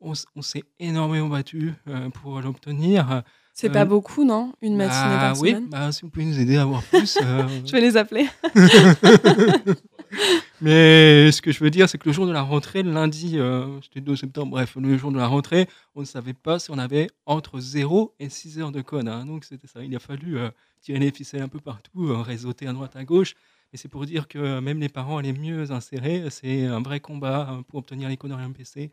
On, 0.01 0.15
s'est 0.43 0.65
énormément 0.81 1.29
battu 1.29 1.75
euh, 1.87 2.11
pour 2.11 2.41
l'obtenir. 2.41 3.23
C'est 3.55 3.71
pas 3.71 3.85
beaucoup, 3.85 4.25
non? 4.25 4.53
Une 4.61 4.77
matinée 4.77 5.15
bah 5.15 5.21
par 5.21 5.41
oui, 5.41 5.51
semaine? 5.51 5.69
bah, 5.69 5.93
si 5.93 6.03
vous 6.03 6.09
pouvez 6.09 6.25
nous 6.25 6.41
aider 6.41 6.57
à 6.57 6.63
avoir 6.63 6.83
plus. 6.83 7.19
je 7.67 7.71
vais 7.71 7.81
les 7.81 7.97
appeler. 7.97 8.27
Mais 10.61 11.33
ce 11.33 11.43
que 11.43 11.51
je 11.51 11.65
veux 11.65 11.71
dire, 11.71 11.89
c'est 11.89 11.99
que 11.99 12.09
le 12.09 12.13
jour 12.13 12.27
de 12.27 12.33
la 12.33 12.43
rentrée, 12.43 12.83
le 12.83 12.93
lundi, 12.93 13.39
c'était 13.83 14.01
2 14.01 14.15
septembre, 14.15 14.53
bref, 14.53 14.77
le 14.77 14.97
jour 14.97 15.11
de 15.11 15.17
la 15.17 15.27
rentrée, 15.27 15.69
on 15.95 16.01
ne 16.01 16.07
savait 16.07 16.35
pas 16.35 16.59
si 16.59 16.71
on 16.71 16.79
avait 16.79 17.09
entre 17.27 17.59
0 17.59 18.15
et 18.21 18.29
6 18.29 18.61
heures 18.61 18.73
de 18.73 18.81
code. 18.81 19.09
Hein. 19.09 19.27
donc 19.27 19.45
c'était 19.45 19.67
ça. 19.67 19.83
Il 19.83 19.97
a 19.97 19.99
fallu 19.99 20.39
tirer 20.83 20.99
les 20.99 21.11
ficelles 21.11 21.43
un 21.43 21.49
peu 21.49 21.61
partout, 21.61 22.09
euh, 22.09 22.21
réseauter 22.21 22.67
à 22.67 22.73
droite 22.73 22.97
à 22.97 23.05
gauche. 23.05 23.35
Et 23.73 23.79
c'est 23.79 23.89
pour 23.89 24.05
dire 24.05 24.29
que 24.29 24.61
même 24.61 24.81
les 24.81 24.91
parents 24.91 25.21
les 25.21 25.33
mieux 25.33 25.71
insérés, 25.71 26.29
c'est 26.29 26.67
un 26.67 26.83
vrai 26.83 27.01
combat 27.01 27.51
euh, 27.51 27.63
pour 27.63 27.79
obtenir 27.79 28.09
les 28.09 28.19
codes 28.19 28.33
MPC. 28.33 28.93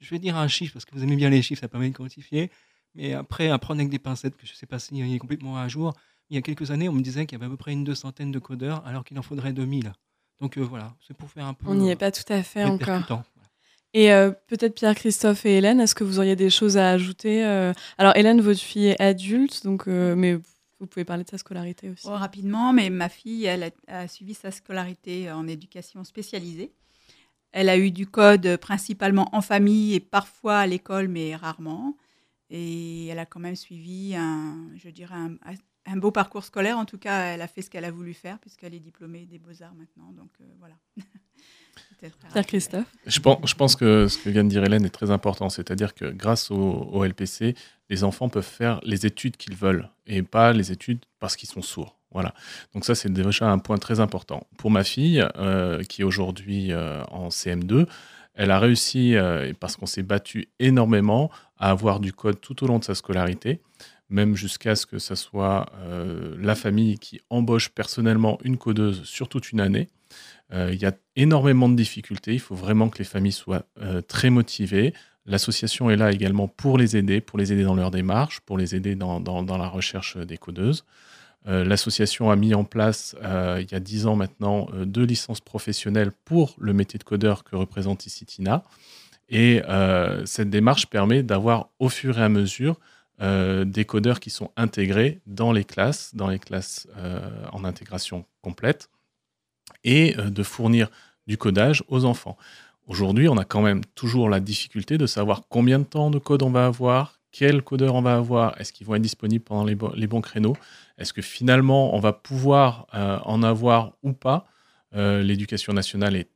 Je 0.00 0.10
vais 0.10 0.18
dire 0.18 0.36
un 0.36 0.48
chiffre 0.48 0.74
parce 0.74 0.84
que 0.84 0.94
vous 0.94 1.02
aimez 1.02 1.16
bien 1.16 1.30
les 1.30 1.40
chiffres, 1.40 1.60
ça 1.60 1.68
permet 1.68 1.88
de 1.88 1.96
quantifier. 1.96 2.50
Mais 2.94 3.14
après, 3.14 3.48
à 3.48 3.58
prendre 3.58 3.80
avec 3.80 3.90
des 3.90 3.98
pincettes, 3.98 4.36
que 4.36 4.46
je 4.46 4.52
ne 4.52 4.56
sais 4.56 4.66
pas 4.66 4.78
s'il 4.78 5.00
est 5.00 5.18
complètement 5.18 5.56
à 5.56 5.68
jour, 5.68 5.94
il 6.28 6.34
y 6.34 6.38
a 6.38 6.42
quelques 6.42 6.70
années, 6.70 6.88
on 6.88 6.92
me 6.92 7.00
disait 7.00 7.24
qu'il 7.24 7.38
y 7.38 7.40
avait 7.40 7.46
à 7.46 7.50
peu 7.50 7.56
près 7.56 7.72
une 7.72 7.84
deux 7.84 7.94
centaine 7.94 8.32
de 8.32 8.38
codeurs, 8.38 8.84
alors 8.86 9.04
qu'il 9.04 9.18
en 9.18 9.22
faudrait 9.22 9.52
2000. 9.52 9.92
Donc 10.42 10.58
euh, 10.58 10.62
voilà, 10.62 10.92
c'est 11.06 11.16
pour 11.16 11.30
faire 11.30 11.46
un 11.46 11.54
peu. 11.54 11.66
On 11.68 11.74
n'y 11.74 11.90
est 11.90 11.96
pas 11.96 12.10
tout 12.10 12.30
à 12.30 12.42
fait 12.42 12.64
encore. 12.64 13.22
Et 13.94 14.08
peut-être 14.48 14.74
Pierre-Christophe 14.74 15.46
et 15.46 15.58
Hélène, 15.58 15.78
est-ce 15.80 15.94
que 15.94 16.02
vous 16.02 16.18
auriez 16.18 16.34
des 16.34 16.50
choses 16.50 16.76
à 16.76 16.90
ajouter 16.90 17.44
Alors 17.98 18.16
Hélène, 18.16 18.40
votre 18.40 18.60
fille 18.60 18.88
est 18.88 19.00
adulte, 19.00 19.64
donc 19.64 19.86
mais 19.86 20.38
Vous 20.80 20.86
pouvez 20.86 21.04
parler 21.04 21.24
de 21.24 21.30
sa 21.30 21.38
scolarité 21.38 21.90
aussi. 21.90 22.06
Oh, 22.08 22.14
rapidement, 22.14 22.72
mais 22.72 22.90
ma 22.90 23.08
fille, 23.08 23.44
elle 23.44 23.70
a, 23.86 24.08
suivi 24.08 24.34
sa 24.34 24.50
scolarité 24.50 25.30
en 25.30 25.46
éducation 25.46 26.02
spécialisée. 26.04 26.72
Elle 27.52 27.68
a 27.68 27.76
eu 27.76 27.90
du 27.90 28.06
code 28.06 28.56
principalement 28.56 29.28
en 29.32 29.42
famille 29.42 29.94
et 29.94 30.00
parfois 30.00 30.58
à 30.58 30.66
l'école, 30.66 31.08
mais 31.08 31.36
rarement. 31.36 31.96
Et 32.48 33.06
elle 33.06 33.18
a 33.18 33.26
quand 33.26 33.40
même 33.40 33.56
suivi 33.56 34.14
un, 34.14 34.68
je 34.74 34.88
dirais, 34.88 35.14
un, 35.14 35.36
beau 35.96 36.10
parcours 36.10 36.44
scolaire. 36.44 36.78
En 36.78 36.84
tout 36.84 36.98
cas, 36.98 37.34
elle 37.34 37.42
a 37.42 37.48
fait 37.48 37.62
ce 37.62 37.70
qu'elle 37.70 37.84
a 37.84 37.90
voulu 37.90 38.14
faire 38.14 38.38
puisqu'elle 38.38 38.74
est 38.74 38.80
diplômée 38.80 39.26
des 39.26 39.38
beaux-arts 39.38 39.74
maintenant. 39.74 40.12
Donc 40.12 40.30
euh, 40.40 40.44
voilà. 40.58 40.74
Pierre 42.32 42.46
Christophe. 42.46 42.92
Je 43.06 43.20
pense, 43.20 43.38
je 43.44 43.54
pense 43.54 43.76
que 43.76 44.08
ce 44.08 44.18
que 44.18 44.28
vient 44.30 44.44
de 44.44 44.48
dire 44.48 44.64
Hélène 44.64 44.84
est 44.84 44.90
très 44.90 45.10
important. 45.10 45.48
C'est-à-dire 45.48 45.94
que 45.94 46.06
grâce 46.06 46.50
au, 46.50 47.04
LPC, 47.04 47.54
les 47.90 48.04
enfants 48.04 48.28
peuvent 48.28 48.42
faire 48.42 48.80
les 48.84 49.06
études 49.06 49.36
qu'ils 49.36 49.54
veulent 49.54 49.88
et 50.06 50.22
pas 50.22 50.52
les 50.52 50.72
études 50.72 51.04
parce 51.20 51.36
qu'ils 51.36 51.48
sont 51.48 51.62
sourds. 51.62 51.98
Voilà. 52.10 52.34
Donc 52.74 52.84
ça, 52.84 52.94
c'est 52.94 53.10
déjà 53.12 53.50
un 53.50 53.58
point 53.58 53.78
très 53.78 54.00
important. 54.00 54.46
Pour 54.58 54.70
ma 54.70 54.84
fille, 54.84 55.24
euh, 55.36 55.82
qui 55.84 56.02
est 56.02 56.04
aujourd'hui 56.04 56.72
euh, 56.72 57.02
en 57.04 57.28
CM2, 57.28 57.86
elle 58.34 58.50
a 58.50 58.58
réussi, 58.58 59.14
euh, 59.14 59.52
parce 59.58 59.76
qu'on 59.76 59.86
s'est 59.86 60.02
battu 60.02 60.48
énormément, 60.58 61.30
à 61.58 61.70
avoir 61.70 62.00
du 62.00 62.12
code 62.12 62.40
tout 62.40 62.64
au 62.64 62.66
long 62.66 62.78
de 62.78 62.84
sa 62.84 62.94
scolarité, 62.94 63.60
même 64.12 64.36
jusqu'à 64.36 64.76
ce 64.76 64.86
que 64.86 64.98
ce 64.98 65.14
soit 65.14 65.66
la 66.38 66.54
famille 66.54 66.98
qui 66.98 67.20
embauche 67.30 67.70
personnellement 67.70 68.38
une 68.44 68.56
codeuse 68.56 69.02
sur 69.04 69.28
toute 69.28 69.52
une 69.52 69.60
année. 69.60 69.88
Il 70.52 70.74
y 70.74 70.84
a 70.84 70.92
énormément 71.16 71.68
de 71.68 71.74
difficultés. 71.74 72.34
Il 72.34 72.40
faut 72.40 72.54
vraiment 72.54 72.88
que 72.88 72.98
les 72.98 73.04
familles 73.04 73.32
soient 73.32 73.64
très 74.06 74.30
motivées. 74.30 74.92
L'association 75.26 75.90
est 75.90 75.96
là 75.96 76.12
également 76.12 76.46
pour 76.46 76.78
les 76.78 76.96
aider, 76.96 77.20
pour 77.20 77.38
les 77.38 77.52
aider 77.52 77.64
dans 77.64 77.74
leur 77.74 77.90
démarche, 77.90 78.40
pour 78.40 78.58
les 78.58 78.74
aider 78.74 78.94
dans 78.94 79.58
la 79.58 79.68
recherche 79.68 80.16
des 80.16 80.36
codeuses. 80.36 80.84
Euh, 81.48 81.64
l'association 81.64 82.30
a 82.30 82.36
mis 82.36 82.54
en 82.54 82.64
place, 82.64 83.16
euh, 83.22 83.58
il 83.60 83.70
y 83.70 83.74
a 83.74 83.80
dix 83.80 84.06
ans 84.06 84.14
maintenant, 84.14 84.68
euh, 84.74 84.84
deux 84.84 85.04
licences 85.04 85.40
professionnelles 85.40 86.12
pour 86.24 86.54
le 86.58 86.72
métier 86.72 86.98
de 86.98 87.04
codeur 87.04 87.42
que 87.42 87.56
représente 87.56 88.06
ici 88.06 88.24
Tina. 88.24 88.62
Et 89.28 89.62
cette 90.26 90.50
démarche 90.50 90.88
permet 90.88 91.22
d'avoir 91.22 91.70
au 91.78 91.88
fur 91.88 92.18
et 92.18 92.22
à 92.22 92.28
mesure 92.28 92.78
des 93.22 93.84
codeurs 93.84 94.18
qui 94.18 94.30
sont 94.30 94.50
intégrés 94.56 95.20
dans 95.26 95.52
les 95.52 95.64
classes, 95.64 96.14
dans 96.14 96.28
les 96.28 96.40
classes 96.40 96.88
en 97.52 97.64
intégration 97.64 98.24
complète, 98.40 98.90
et 99.84 100.14
de 100.14 100.42
fournir 100.42 100.90
du 101.26 101.38
codage 101.38 101.84
aux 101.88 102.04
enfants. 102.04 102.36
Aujourd'hui, 102.88 103.28
on 103.28 103.36
a 103.36 103.44
quand 103.44 103.62
même 103.62 103.84
toujours 103.94 104.28
la 104.28 104.40
difficulté 104.40 104.98
de 104.98 105.06
savoir 105.06 105.42
combien 105.48 105.78
de 105.78 105.84
temps 105.84 106.10
de 106.10 106.18
code 106.18 106.42
on 106.42 106.50
va 106.50 106.66
avoir, 106.66 107.20
quel 107.30 107.62
codeur 107.62 107.94
on 107.94 108.02
va 108.02 108.16
avoir, 108.16 108.60
est-ce 108.60 108.72
qu'ils 108.72 108.86
vont 108.86 108.94
être 108.94 109.02
disponibles 109.02 109.44
pendant 109.44 109.64
les, 109.64 110.06
bons 110.06 110.20
créneaux, 110.20 110.56
est-ce 110.98 111.12
que 111.12 111.22
finalement 111.22 111.94
on 111.94 112.00
va 112.00 112.12
pouvoir 112.12 112.86
euh, 112.94 113.18
en 113.24 113.42
avoir 113.42 113.92
ou 114.02 114.12
pas. 114.12 114.46
Euh, 114.94 115.22
l'éducation 115.22 115.72
nationale 115.72 116.16
est 116.16 116.28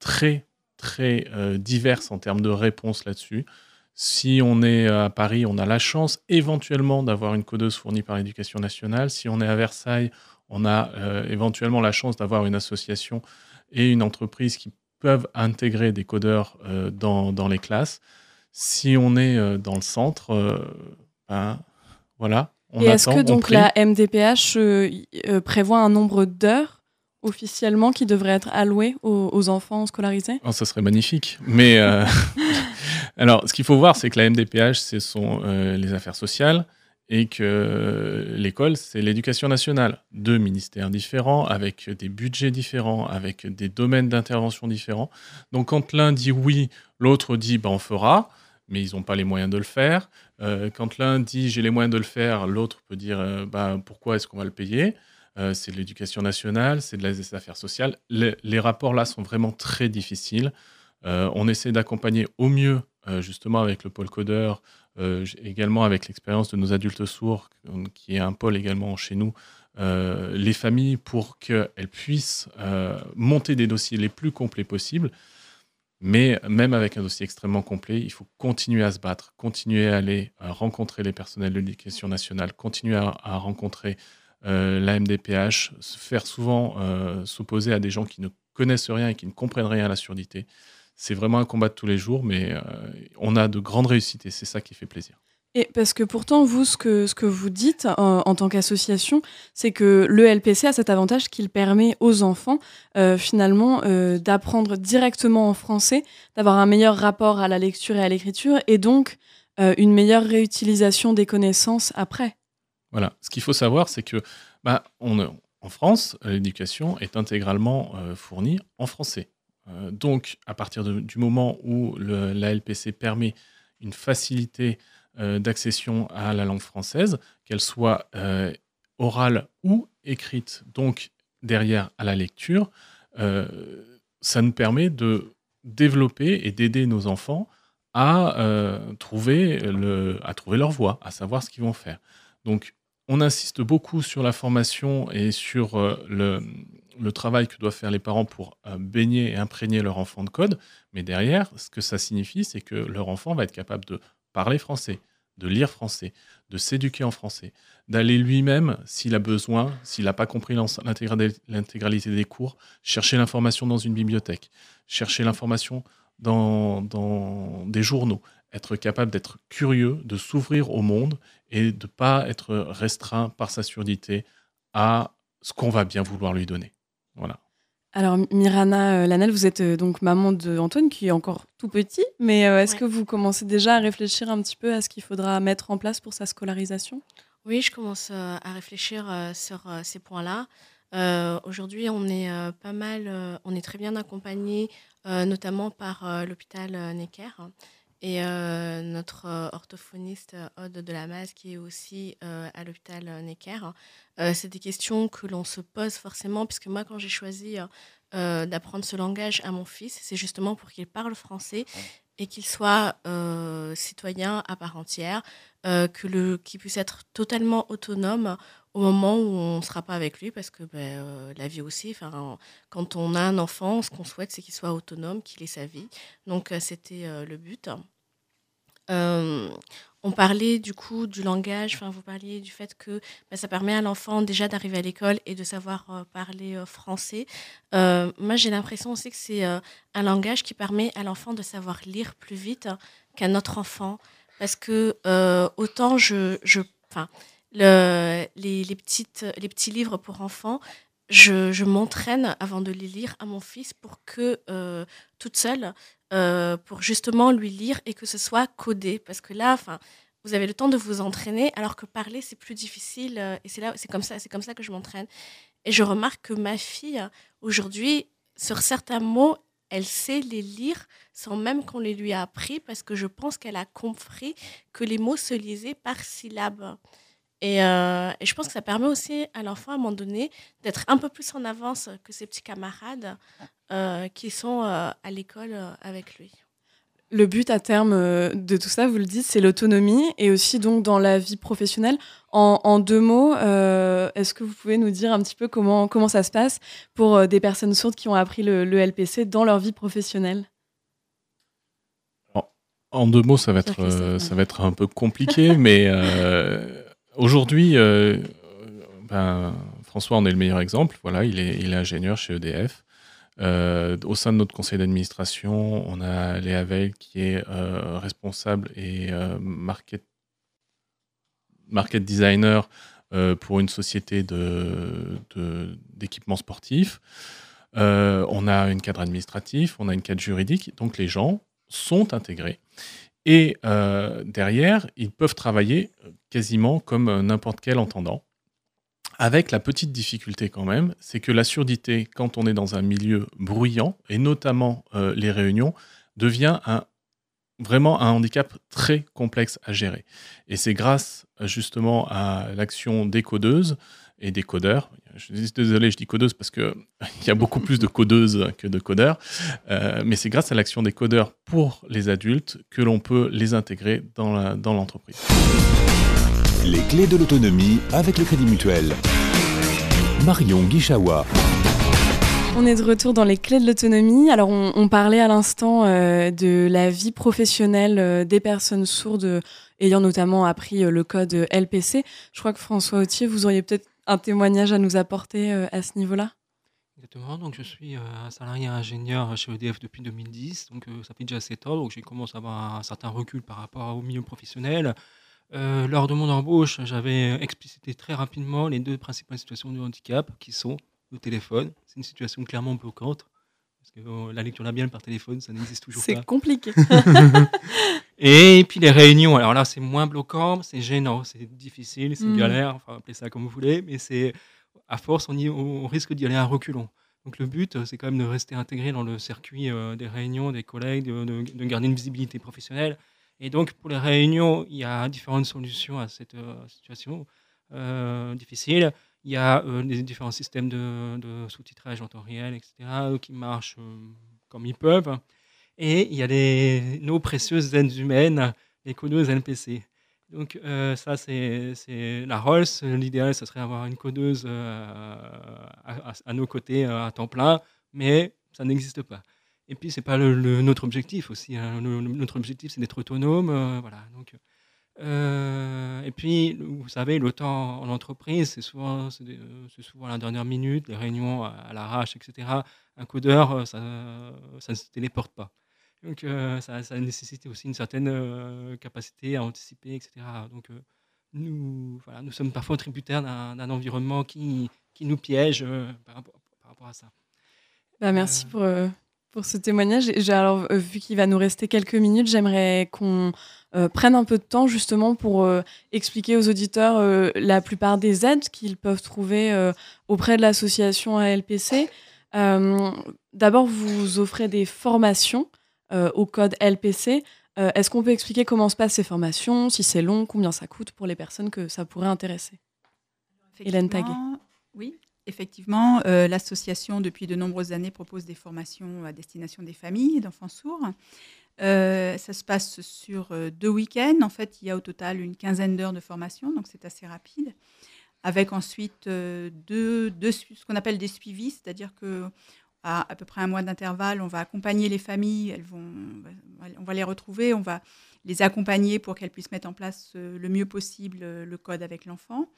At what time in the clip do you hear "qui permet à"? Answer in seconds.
240.44-241.02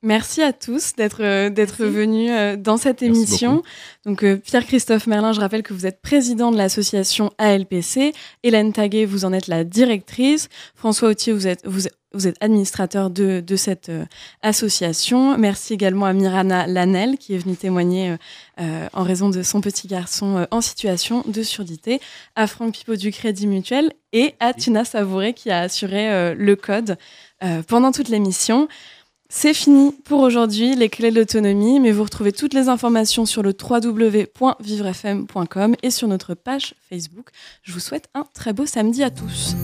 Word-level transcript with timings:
Merci 0.02 0.42
à 0.42 0.52
tous 0.52 0.94
d'être 0.96 1.48
d'être 1.48 1.84
venus 1.84 2.30
dans 2.58 2.78
cette 2.78 3.02
émission. 3.02 3.62
Donc 4.06 4.24
Pierre-Christophe 4.24 5.06
Merlin, 5.06 5.32
je 5.32 5.40
rappelle 5.40 5.62
que 5.62 5.74
vous 5.74 5.86
êtes 5.86 6.00
président 6.00 6.50
de 6.50 6.56
l'association 6.56 7.30
ALPC. 7.36 8.14
Hélène 8.42 8.72
Taguet, 8.72 9.04
vous 9.04 9.26
en 9.26 9.32
êtes 9.32 9.46
la 9.46 9.64
directrice. 9.64 10.48
François 10.74 11.10
Autier, 11.10 11.34
vous 11.34 11.46
êtes 11.46 11.66
vous, 11.66 11.82
vous 12.12 12.26
êtes 12.26 12.36
administrateur 12.40 13.10
de, 13.10 13.40
de 13.40 13.56
cette 13.56 13.88
euh, 13.88 14.04
association. 14.42 15.38
Merci 15.38 15.74
également 15.74 16.06
à 16.06 16.12
Mirana 16.12 16.66
Lanel 16.66 17.18
qui 17.18 17.34
est 17.34 17.38
venue 17.38 17.56
témoigner 17.56 18.10
euh, 18.10 18.16
euh, 18.60 18.88
en 18.92 19.04
raison 19.04 19.30
de 19.30 19.42
son 19.42 19.60
petit 19.60 19.86
garçon 19.86 20.46
en 20.50 20.60
situation 20.60 21.22
de 21.26 21.42
surdité, 21.42 22.00
à 22.34 22.46
Franck 22.46 22.74
Pipo 22.74 22.96
du 22.96 23.12
Crédit 23.12 23.46
Mutuel 23.46 23.92
et 24.12 24.34
à 24.40 24.52
Tina 24.52 24.84
Savouré 24.84 25.34
qui 25.34 25.50
a 25.50 25.60
assuré 25.60 26.34
le 26.34 26.56
code 26.56 26.98
pendant 27.68 27.92
toute 27.92 28.08
l'émission. 28.08 28.68
C'est 29.32 29.54
fini 29.54 29.92
pour 29.92 30.22
aujourd'hui, 30.22 30.74
les 30.74 30.88
clés 30.88 31.12
de 31.12 31.20
l'autonomie, 31.20 31.78
mais 31.78 31.92
vous 31.92 32.02
retrouvez 32.02 32.32
toutes 32.32 32.52
les 32.52 32.68
informations 32.68 33.26
sur 33.26 33.44
le 33.44 33.54
www.vivrefm.com 33.58 35.76
et 35.84 35.90
sur 35.90 36.08
notre 36.08 36.34
page 36.34 36.74
Facebook. 36.88 37.28
Je 37.62 37.72
vous 37.72 37.78
souhaite 37.78 38.08
un 38.14 38.26
très 38.34 38.52
beau 38.52 38.66
samedi 38.66 39.04
à 39.04 39.10
tous. 39.10 39.54